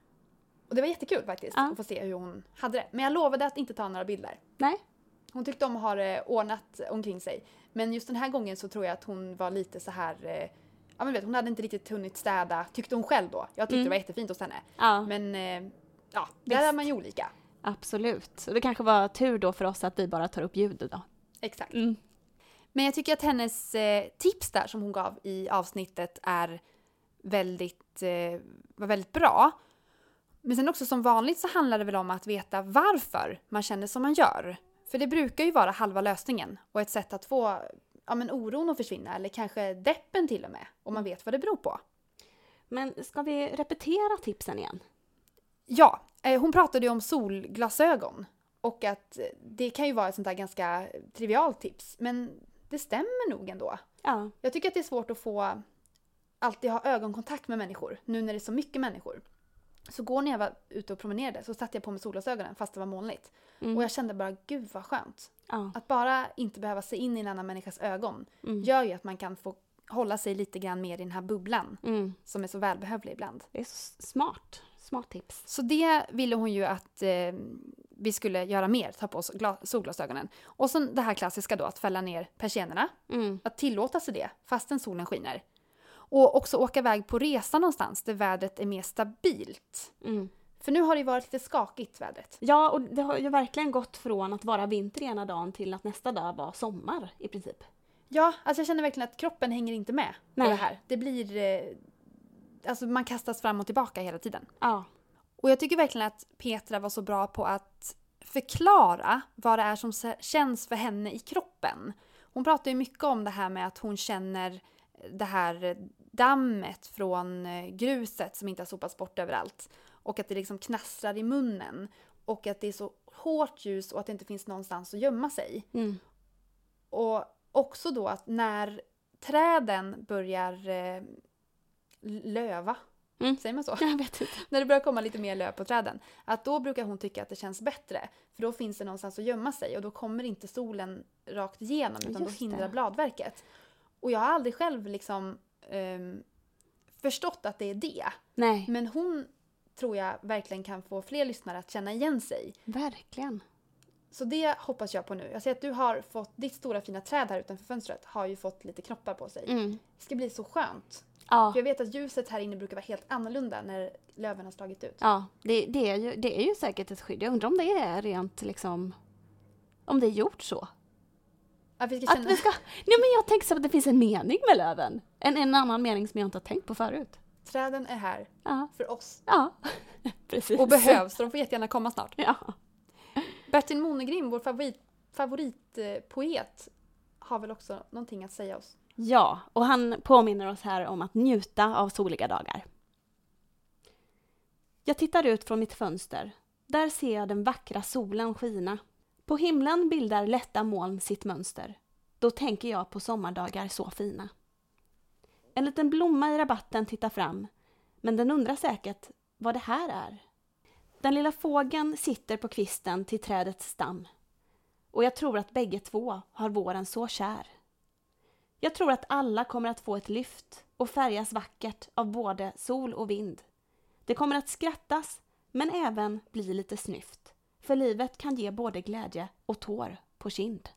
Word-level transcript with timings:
Och 0.69 0.75
det 0.75 0.81
var 0.81 0.89
jättekul 0.89 1.23
faktiskt 1.25 1.57
Ja. 1.57 1.69
att 1.71 1.77
få 1.77 1.85
se 1.85 2.01
hur 2.05 2.13
hon 2.13 2.43
hade 2.55 2.79
det. 2.79 2.87
Men 2.91 3.05
jag 3.05 3.13
lovade 3.13 3.47
att 3.47 3.59
inte 3.59 3.75
ta 3.75 3.89
några 3.89 4.05
bilder. 4.05 4.39
Nej, 4.59 4.77
Hon 5.37 5.45
tyckte 5.45 5.65
om 5.65 5.77
att 5.77 5.83
ha 5.83 5.95
det 5.95 6.23
ordnat 6.27 6.81
omkring 6.91 7.21
sig. 7.21 7.45
Men 7.73 7.93
just 7.93 8.07
den 8.07 8.17
här 8.17 8.29
gången 8.29 8.57
så 8.57 8.69
tror 8.69 8.85
jag 8.85 8.93
att 8.93 9.05
hon 9.05 9.37
var 9.37 9.51
lite 9.51 9.81
så 9.81 9.91
här... 9.91 10.17
eh, 10.23 10.49
Ja 10.99 11.05
men 11.05 11.13
vet, 11.15 11.25
hon 11.25 11.35
hade 11.35 11.49
inte 11.49 11.63
riktigt 11.63 11.89
hunnit 11.89 12.17
städa, 12.17 12.67
tyckte 12.73 12.95
hon 12.95 13.05
själv 13.05 13.29
då. 13.31 13.47
Jag 13.55 13.69
tyckte 13.69 13.75
Mm. 13.77 13.85
det 13.85 13.91
var 13.91 13.97
jättefint 13.97 14.29
hos 14.31 14.41
henne. 14.41 14.55
ja, 14.77 15.01
Men 15.03 15.35
eh, 15.35 15.71
ja, 16.13 16.29
Visst. 16.45 16.57
där 16.61 16.69
är 16.69 16.73
man 16.73 16.87
ju 16.87 16.93
olika. 16.93 17.31
absolut. 17.63 18.45
Och 18.49 18.55
det 18.55 18.61
kanske 18.61 18.83
var 18.83 19.09
tur 19.09 19.39
då 19.39 19.53
för 19.53 19.65
oss 19.65 19.85
att 19.85 19.99
vi 19.99 20.09
bara 20.09 20.29
tar 20.29 20.43
upp 20.43 20.57
ljudet 20.57 20.91
då. 20.91 21.01
Exakt. 21.41 21.75
Mm. 21.75 21.97
Men 22.73 22.85
jag 22.85 22.95
tycker 22.95 23.13
att 23.13 23.23
hennes 23.23 23.75
eh, 23.75 24.05
tips 24.19 24.51
där 24.51 24.67
som 24.67 24.83
hon 24.83 24.93
gav 24.93 25.19
i 25.23 25.49
avsnittet 25.49 26.19
är 26.23 26.61
väldigt, 27.23 28.03
eh, 28.03 28.41
var 28.77 28.87
väldigt 28.87 29.13
bra. 29.13 29.51
Men 30.41 30.57
sen 30.57 30.69
också 30.69 30.87
som 30.87 31.03
vanligt 31.03 31.39
så 31.39 31.49
handlar 31.49 31.79
det 31.79 31.85
väl 31.85 31.97
om 31.97 32.11
att 32.11 32.27
veta 32.27 32.63
varför 32.63 33.41
man 33.49 33.63
känner 33.63 33.87
som 33.87 34.03
man 34.03 34.15
gör. 34.15 34.57
För 34.87 34.99
det 34.99 35.07
brukar 35.07 35.45
ju 35.45 35.51
vara 35.51 35.71
halva 35.71 36.01
lösningen 36.01 36.59
och 36.73 36.81
ett 36.81 36.91
sätt 36.91 37.13
att 37.13 37.25
få 37.25 37.63
ja, 38.07 38.15
men 38.15 38.31
oron 38.31 38.71
att 38.71 38.77
försvinna 38.77 39.17
eller 39.17 39.29
kanske 39.29 39.75
deppen 39.75 40.29
till 40.29 40.45
och 40.45 40.51
med 40.51 40.67
om 40.83 40.95
man 40.95 41.05
vet 41.05 41.27
vad 41.27 41.35
det 41.35 41.39
beror 41.39 41.57
på. 41.57 41.81
Men 42.69 43.05
ska 43.05 43.23
vi 43.23 43.49
repetera 43.49 44.17
tipsen 44.23 44.59
igen? 44.59 44.83
Ja, 45.67 46.01
eh, 46.23 46.41
hon 46.41 46.53
pratade 46.53 46.87
ju 46.87 46.93
om 46.93 47.01
solglasögon 47.01 48.27
och 48.61 48.85
att 48.85 49.19
eh, 49.19 49.25
det 49.45 49.71
kan 49.71 49.87
ju 49.87 49.93
vara 49.93 50.09
ett 50.09 50.15
sånt 50.15 50.25
där 50.25 50.35
ganska 50.35 50.87
trivialt 51.13 51.61
tips 51.61 51.97
men 51.99 52.41
det 52.69 52.79
stämmer 52.79 53.31
nog 53.31 53.49
ändå. 53.49 53.79
Ja, 54.03 54.31
Jag 54.41 54.53
tycker 54.53 54.69
att 54.69 54.75
det 54.75 54.81
är 54.81 54.85
svårt 54.85 55.11
att 55.11 55.19
få 55.19 55.63
alltid 56.39 56.71
ha 56.71 56.81
ögonkontakt 56.85 57.49
med 57.49 57.59
människor 57.59 57.99
nu 58.05 58.23
när 58.23 58.33
det 58.33 58.37
är 58.37 58.41
så 58.41 58.53
mycket 58.53 58.81
människor. 58.81 59.21
Så 59.91 60.03
går 60.03 60.23
när 60.23 60.31
jag 60.31 60.39
var 60.39 60.55
ute 60.69 60.93
och 60.93 60.99
promenerade 60.99 61.45
så 61.45 61.55
satte 61.55 61.77
jag 61.77 61.83
på 61.83 61.91
mig 61.91 62.01
solglasögonen 62.01 62.55
fast 62.55 62.73
det 62.75 62.81
var 62.81 62.87
molnigt. 62.87 63.31
mm. 63.61 63.77
Och 63.77 63.83
jag 63.83 63.91
kände 63.91 64.15
bara 64.15 64.37
gud 64.47 64.69
vad 64.73 64.85
skönt. 64.87 65.31
ja. 65.51 65.73
Att 65.75 65.89
bara 65.89 66.27
inte 66.37 66.61
behöva 66.61 66.83
se 66.83 66.97
in 66.97 67.17
i 67.17 67.21
en 67.21 67.27
annan 67.27 67.47
människas 67.47 67.79
ögon 67.79 68.27
Mm. 68.43 68.63
gör 68.63 68.83
ju 68.83 68.93
att 68.93 69.05
man 69.05 69.17
kan 69.17 69.37
få 69.37 69.55
hålla 69.89 70.19
sig 70.19 70.35
lite 70.35 70.59
grann 70.59 70.81
mer 70.81 70.95
i 70.95 70.97
den 70.97 71.13
här 71.13 71.23
bubblan 71.23 71.77
Mm. 71.83 72.15
som 72.25 72.45
är 72.45 72.49
så 72.49 72.59
välbehövlig 72.59 73.13
ibland. 73.13 73.45
Det 73.53 73.61
är 73.61 73.65
så 73.65 74.03
smart. 74.03 74.63
Smart 74.79 75.09
tips. 75.09 75.43
Så 75.47 75.63
det 75.63 76.07
ville 76.13 76.37
hon 76.37 76.53
ju 76.53 76.65
att 76.65 77.03
eh, 77.03 77.35
vi 77.99 78.13
skulle 78.13 78.45
göra 78.45 78.69
mer, 78.69 78.93
ta 78.93 79.09
på 79.09 79.19
oss 79.19 79.31
gla- 79.35 79.57
solglasögonen. 79.63 80.29
Och 80.45 80.71
sen 80.71 80.95
det 80.95 81.03
här 81.03 81.15
klassiska 81.15 81.57
då, 81.57 81.65
att 81.65 81.79
fälla 81.79 82.01
ner 82.01 82.29
persiennerna. 82.39 82.89
Mm. 83.09 83.41
Att 83.45 83.59
tillåta 83.59 84.01
sig 84.01 84.15
det, 84.15 84.31
fastän 84.45 84.79
solen 84.81 85.07
skiner. 85.07 85.43
Och 86.09 86.37
också 86.37 86.57
åka 86.57 86.81
iväg 86.81 87.07
på 87.07 87.19
resa 87.19 87.59
någonstans 87.59 88.03
där 88.03 88.15
vädret 88.15 88.61
är 88.61 88.67
mer 88.67 88.83
stabilt. 88.83 89.93
Mm. 90.05 90.29
För 90.61 90.73
nu 90.73 90.81
har 90.81 90.95
det 90.95 90.99
ju 90.99 91.05
varit 91.05 91.33
lite 91.33 91.45
skakigt 91.45 92.01
vädret. 92.01 92.37
Ja, 92.41 92.71
och 92.71 92.81
det 92.81 93.03
har 93.03 93.19
ju 93.19 93.29
verkligen 93.29 93.71
gått 93.71 93.97
från 93.97 94.33
att 94.33 94.45
vara 94.45 94.67
vinter 94.67 95.03
ena 95.03 95.25
dagen 95.25 95.53
till 95.53 95.75
att 95.75 95.85
nästa 95.85 96.13
dag 96.13 96.37
var 96.37 96.53
sommar 96.53 97.11
i 97.19 97.29
princip. 97.29 97.65
Ja, 98.09 98.33
alltså 98.43 98.61
jag 98.61 98.67
känner 98.67 98.83
verkligen 98.83 99.09
att 99.09 99.17
kroppen 99.17 99.53
hänger 99.53 99.73
inte 99.73 99.93
med 99.93 100.15
Nej. 100.35 100.47
på 100.47 100.51
det 100.51 100.57
här. 100.57 100.81
Det 100.87 100.97
blir... 100.97 101.37
Eh, 101.37 101.77
alltså 102.67 102.87
man 102.87 103.05
kastas 103.05 103.43
fram 103.43 103.61
och 103.61 103.67
tillbaka 103.67 104.01
hela 104.01 104.19
tiden. 104.19 104.47
Ja. 104.61 104.85
Och 105.37 105.51
jag 105.51 105.61
tycker 105.61 105.77
verkligen 105.77 106.07
att 106.07 106.27
Petra 106.39 106.79
var 106.79 106.89
så 106.89 107.03
bra 107.03 107.27
på 107.27 107.45
att 107.45 107.97
förklara 108.21 109.21
vad 109.35 109.59
det 109.59 109.63
är 109.63 109.77
som 109.77 109.93
känns 110.21 110.69
för 110.69 110.77
henne 110.77 111.13
i 111.13 111.19
kroppen. 111.19 111.93
Hon 112.33 112.45
pratar 112.45 112.71
ju 112.71 112.77
mycket 112.77 113.05
om 113.05 113.25
det 113.25 113.31
här 113.31 113.49
med 113.49 113.67
att 113.67 113.79
hon 113.79 113.97
känner 113.97 114.61
det 115.11 115.25
här 115.25 115.77
dammet 115.97 116.87
från 116.87 117.47
eh, 117.47 117.67
gruset 117.67 118.37
som 118.37 118.49
inte 118.49 118.63
har 118.63 118.67
sopats 118.67 118.97
bort 118.97 119.19
överallt. 119.19 119.69
Och 119.91 120.19
att 120.21 120.29
det 120.29 120.35
liksom 120.35 120.59
knastrar 120.59 121.19
i 121.19 121.23
munnen. 121.23 121.89
Och 122.25 122.47
att 122.47 122.61
det 122.61 122.67
är 122.69 122.73
så 122.73 122.93
hårt 123.05 123.65
ljus 123.65 123.93
och 123.93 124.01
att 124.01 124.07
det 124.07 124.13
inte 124.13 124.25
finns 124.25 124.47
någonstans 124.47 124.95
att 124.95 125.01
gömma 125.01 125.31
sig. 125.31 125.65
Mm. 125.73 125.99
Och 126.91 127.25
också 127.53 127.91
då 127.91 128.09
att 128.09 128.27
när 128.27 128.81
träden 129.21 130.05
börjar 130.09 130.69
eh, 130.69 131.03
löva, 132.23 132.77
Mm. 133.19 133.37
säger 133.37 133.55
man 133.55 133.65
så? 133.65 133.77
Jag 133.81 133.99
vet 133.99 134.21
inte. 134.21 134.33
när 134.49 134.61
det 134.61 134.67
börjar 134.67 134.81
komma 134.81 135.01
lite 135.01 135.19
mer 135.19 135.35
löv 135.37 135.53
på 135.53 135.65
träden, 135.65 136.01
att 136.25 136.45
då 136.45 136.61
brukar 136.61 136.85
hon 136.85 136.99
tycka 136.99 137.23
att 137.23 137.29
det 137.29 137.37
känns 137.37 137.63
bättre. 137.63 138.09
För 138.35 138.43
då 138.43 138.53
finns 138.53 138.79
det 138.79 138.85
någonstans 138.85 139.19
att 139.19 139.25
gömma 139.25 139.53
sig 139.53 139.77
och 139.77 139.83
då 139.83 139.91
kommer 139.91 140.25
inte 140.25 140.49
solen 140.49 141.05
rakt 141.27 141.63
igenom 141.63 141.97
utan 142.09 142.23
Just 142.23 142.39
då 142.39 142.45
hindrar 142.45 142.63
det. 142.63 142.69
bladverket. 142.69 143.45
Och 144.07 144.13
jag 144.13 144.19
har 144.19 144.27
aldrig 144.27 144.55
själv 144.55 144.87
liksom 144.87 145.39
ehm, 145.71 146.23
förstått 147.03 147.47
att 147.47 147.59
det 147.59 147.71
är 147.71 147.75
det. 147.75 148.05
Nej, 148.35 148.65
Men 148.69 148.87
hon 148.87 149.27
tror 149.75 149.97
jag 149.97 150.19
verkligen 150.21 150.63
kan 150.63 150.83
få 150.83 151.03
fler 151.03 151.25
lyssnare 151.25 151.59
att 151.59 151.71
känna 151.71 151.93
igen 151.93 152.21
sig. 152.21 152.55
verkligen. 152.65 153.43
Så 154.11 154.25
det 154.25 154.59
hoppas 154.59 154.95
jag 154.95 155.07
på 155.07 155.15
nu. 155.15 155.31
Jag 155.33 155.43
ser 155.43 155.53
att 155.53 155.61
du 155.61 155.71
har 155.71 156.03
fått, 156.11 156.31
ditt 156.37 156.55
stora 156.55 156.81
fina 156.81 157.01
träd 157.01 157.29
här 157.31 157.41
utanför 157.41 157.65
fönstret 157.65 158.05
har 158.05 158.27
ju 158.27 158.37
fått 158.37 158.65
lite 158.65 158.83
knoppar 158.83 159.15
på 159.15 159.29
sig. 159.29 159.45
Mm. 159.49 159.71
Det 159.71 160.05
ska 160.05 160.15
bli 160.15 160.31
så 160.31 160.45
skönt. 160.45 161.05
Ja. 161.31 161.53
För 161.53 161.59
jag 161.59 161.65
vet 161.65 161.81
att 161.81 161.95
ljuset 161.95 162.29
här 162.29 162.41
inne 162.41 162.57
brukar 162.57 162.77
vara 162.77 162.85
helt 162.85 163.05
annorlunda 163.09 163.63
när 163.63 163.91
löven 164.15 164.45
har 164.45 164.53
slagit 164.53 164.85
ut. 164.85 164.97
Ja, 164.99 165.27
det, 165.43 165.67
det, 165.67 165.91
är 165.91 165.97
ju, 165.97 166.17
det 166.17 166.41
är 166.41 166.45
ju 166.49 166.55
säkert 166.55 166.91
ett 166.91 167.01
skydd. 167.01 167.23
Jag 167.23 167.33
undrar 167.33 167.49
om 167.49 167.59
det 167.59 167.71
är 167.73 168.03
rent 168.03 168.43
liksom... 168.43 168.95
Om 169.85 170.01
det 170.01 170.07
är 170.07 170.11
gjort 170.11 170.43
så. 170.43 170.69
Att 171.79 171.93
vi 171.93 172.01
ska 172.01 172.11
Att 172.11 172.17
känna... 172.17 172.29
vi 172.29 172.37
ska... 172.37 172.49
Nej 172.87 172.97
men 172.99 173.11
jag 173.17 173.27
tänker 173.27 173.47
så 173.47 173.55
att 173.57 173.63
det 173.63 173.69
finns 173.69 173.87
en 173.87 173.99
mening 173.99 174.39
med 174.49 174.57
löven. 174.57 175.01
En, 175.21 175.37
en 175.37 175.55
annan 175.55 175.83
mening 175.83 176.09
som 176.09 176.21
jag 176.21 176.27
inte 176.27 176.39
har 176.39 176.45
tänkt 176.45 176.67
på 176.67 176.75
förut. 176.75 177.19
Träden 177.45 177.87
är 177.87 177.97
här 177.97 178.29
Ja, 178.45 178.69
för 178.77 178.91
oss. 178.91 179.23
ja. 179.27 179.53
precis. 180.29 180.61
Och 180.61 180.69
behövs, 180.69 181.17
så 181.17 181.23
de 181.23 181.31
får 181.31 181.41
jättegärna 181.41 181.69
komma 181.69 181.91
snart. 181.91 182.15
Ja. 182.17 182.35
Bertil 183.53 183.79
Monegrim, 183.83 184.31
vår 184.31 184.41
favorit, 184.41 184.81
favoritpoet, 185.13 186.69
har 187.19 187.39
väl 187.39 187.51
också 187.51 187.83
någonting 187.91 188.25
att 188.25 188.33
säga 188.33 188.57
oss. 188.57 188.77
ja, 188.95 189.41
och 189.53 189.65
han 189.67 189.95
påminner 190.05 190.47
oss 190.47 190.63
här 190.63 190.87
om 190.87 191.03
att 191.03 191.15
njuta 191.15 191.77
av 191.77 191.89
soliga 191.89 192.29
dagar. 192.29 192.65
Jag 194.85 194.99
tittar 194.99 195.27
ut 195.27 195.45
från 195.45 195.61
mitt 195.61 195.73
fönster. 195.75 196.31
Där 196.67 196.89
ser 196.89 197.15
jag 197.15 197.29
den 197.29 197.45
vackra 197.45 197.83
solen 197.83 198.35
skina. 198.35 198.79
På 199.27 199.37
himlen 199.37 199.89
bildar 199.89 200.27
lätta 200.27 200.65
moln 200.65 201.01
sitt 201.01 201.25
mönster. 201.25 201.79
Då 202.19 202.31
tänker 202.31 202.69
jag 202.69 202.91
på 202.91 203.01
sommardagar 203.01 203.69
så 203.69 203.91
fina. 203.91 204.29
En 205.55 205.65
liten 205.65 205.91
blomma 205.91 206.31
i 206.31 206.39
rabatten 206.39 206.87
tittar 206.87 207.09
fram, 207.09 207.47
men 208.01 208.17
den 208.17 208.31
undrar 208.31 208.57
säkert 208.57 209.11
vad 209.37 209.55
det 209.55 209.59
här 209.59 209.89
är. 209.89 210.19
Den 211.01 211.15
lilla 211.15 211.33
fågeln 211.33 211.97
sitter 211.97 212.37
på 212.37 212.49
kvisten 212.49 213.05
till 213.05 213.21
trädets 213.21 213.69
stam. 213.69 214.09
Och 214.91 215.05
jag 215.05 215.17
tror 215.17 215.39
att 215.39 215.51
bägge 215.51 215.81
två 215.81 216.23
har 216.33 216.49
våren 216.49 216.87
så 216.87 217.09
kär. 217.09 217.47
Jag 218.61 218.75
tror 218.75 218.93
att 218.93 219.05
alla 219.09 219.45
kommer 219.45 219.69
att 219.69 219.81
få 219.81 219.97
ett 219.97 220.09
lyft 220.09 220.65
och 220.77 220.91
färgas 220.91 221.33
vackert 221.33 221.89
av 221.95 222.07
både 222.07 222.53
sol 222.57 222.95
och 222.95 223.11
vind. 223.11 223.43
Det 224.05 224.15
kommer 224.15 224.37
att 224.37 224.49
skrattas, 224.49 225.21
men 225.53 225.71
även 225.71 226.21
bli 226.31 226.55
lite 226.55 226.77
snyft. 226.77 227.36
För 227.67 227.77
livet 227.77 228.19
kan 228.19 228.35
ge 228.35 228.51
både 228.51 228.81
glädje 228.81 229.29
och 229.47 229.61
tår 229.61 229.97
på 230.19 230.31
kind. 230.31 230.69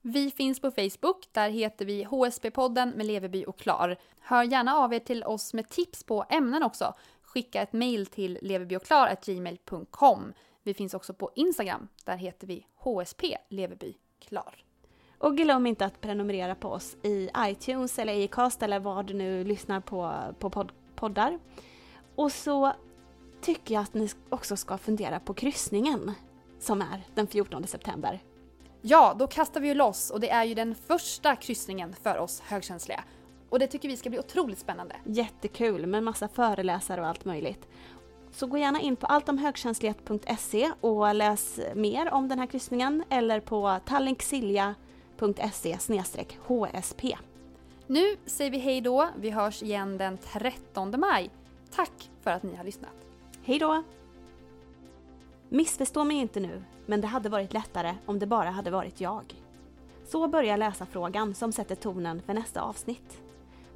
Vi 0.00 0.30
finns 0.30 0.60
på 0.60 0.70
Facebook, 0.70 1.28
där 1.32 1.48
heter 1.50 1.84
vi 1.84 2.04
HSP-podden 2.04 2.96
med 2.96 3.06
Leveby 3.06 3.44
och 3.44 3.58
Klar. 3.58 3.96
Hör 4.20 4.42
gärna 4.42 4.74
av 4.76 4.94
er 4.94 4.98
till 4.98 5.24
oss 5.24 5.54
med 5.54 5.68
tips 5.68 6.04
på 6.04 6.24
ämnen 6.30 6.62
också. 6.62 6.94
Skicka 7.22 7.62
ett 7.62 7.72
mail 7.72 8.06
till 8.06 8.38
leverbyochklar.gmail.com. 8.42 10.32
Vi 10.62 10.74
finns 10.74 10.94
också 10.94 11.14
på 11.14 11.30
Instagram, 11.34 11.88
där 12.04 12.16
heter 12.16 12.46
vi 12.46 12.66
HSP 12.74 13.36
Leveby 13.48 13.94
Klar. 14.18 14.64
Och 15.18 15.36
glöm 15.36 15.66
inte 15.66 15.84
att 15.84 16.00
prenumerera 16.00 16.54
på 16.54 16.68
oss 16.68 16.96
i 17.02 17.30
iTunes 17.38 17.98
eller 17.98 18.24
Acast 18.24 18.62
eller 18.62 18.78
vad 18.78 19.06
du 19.06 19.14
nu 19.14 19.44
lyssnar 19.44 19.80
på, 19.80 20.14
på 20.38 20.50
podd, 20.50 20.72
poddar. 20.94 21.38
Och 22.14 22.32
så 22.32 22.72
tycker 23.44 23.74
jag 23.74 23.82
att 23.82 23.94
ni 23.94 24.10
också 24.30 24.56
ska 24.56 24.78
fundera 24.78 25.20
på 25.20 25.34
kryssningen 25.34 26.12
som 26.58 26.82
är 26.82 27.02
den 27.14 27.26
14 27.26 27.66
september. 27.66 28.22
Ja, 28.82 29.14
då 29.18 29.26
kastar 29.26 29.60
vi 29.60 29.68
ju 29.68 29.74
loss 29.74 30.10
och 30.10 30.20
det 30.20 30.30
är 30.30 30.44
ju 30.44 30.54
den 30.54 30.74
första 30.74 31.36
kryssningen 31.36 31.94
för 32.02 32.18
oss 32.18 32.40
högkänsliga. 32.40 33.04
Och 33.48 33.58
det 33.58 33.66
tycker 33.66 33.88
vi 33.88 33.96
ska 33.96 34.10
bli 34.10 34.18
otroligt 34.18 34.58
spännande. 34.58 34.96
Jättekul 35.04 35.86
med 35.86 36.02
massa 36.02 36.28
föreläsare 36.28 37.00
och 37.00 37.06
allt 37.06 37.24
möjligt. 37.24 37.68
Så 38.32 38.46
gå 38.46 38.58
gärna 38.58 38.80
in 38.80 38.96
på 38.96 39.06
alltomhögkänslighet.se 39.06 40.70
och 40.80 41.14
läs 41.14 41.60
mer 41.74 42.12
om 42.12 42.28
den 42.28 42.38
här 42.38 42.46
kryssningen 42.46 43.04
eller 43.10 43.40
på 43.40 43.78
tallinksilja.se 43.86 45.76
hsp. 46.46 47.02
Nu 47.86 48.16
säger 48.26 48.50
vi 48.50 48.58
hej 48.58 48.80
då. 48.80 49.08
Vi 49.16 49.30
hörs 49.30 49.62
igen 49.62 49.98
den 49.98 50.18
13 50.18 50.94
maj. 51.00 51.30
Tack 51.70 52.10
för 52.22 52.30
att 52.30 52.42
ni 52.42 52.56
har 52.56 52.64
lyssnat. 52.64 53.03
Hej 53.46 53.58
då! 53.58 53.82
Missförstå 55.48 56.04
mig 56.04 56.16
inte 56.16 56.40
nu, 56.40 56.62
men 56.86 57.00
det 57.00 57.06
hade 57.06 57.28
varit 57.28 57.52
lättare 57.52 57.94
om 58.06 58.18
det 58.18 58.26
bara 58.26 58.50
hade 58.50 58.70
varit 58.70 59.00
jag. 59.00 59.34
Så 60.04 60.28
börjar 60.28 60.56
läsarfrågan 60.56 61.34
som 61.34 61.52
sätter 61.52 61.74
tonen 61.74 62.22
för 62.22 62.34
nästa 62.34 62.60
avsnitt. 62.60 63.22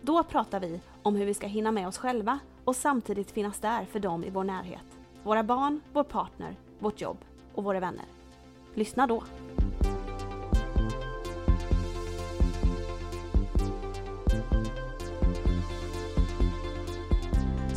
Då 0.01 0.25
pratar 0.25 0.61
vi 0.61 0.81
om 1.03 1.17
hur 1.17 1.27
vi 1.27 1.35
ska 1.35 1.47
hinna 1.47 1.73
med 1.73 1.89
oss 1.89 1.99
själva 1.99 2.39
och 2.65 2.77
samtidigt 2.77 3.31
finnas 3.31 3.59
där 3.59 3.85
för 3.85 4.01
dem 4.01 4.25
i 4.25 4.31
vår 4.31 4.45
närhet. 4.45 4.99
Våra 5.23 5.43
barn, 5.43 5.81
vår 5.93 6.05
partner, 6.05 6.57
vårt 6.79 7.01
jobb 7.01 7.19
och 7.55 7.65
våra 7.65 7.81
vänner. 7.81 8.07
Lyssna 8.75 9.07
då! 9.07 9.23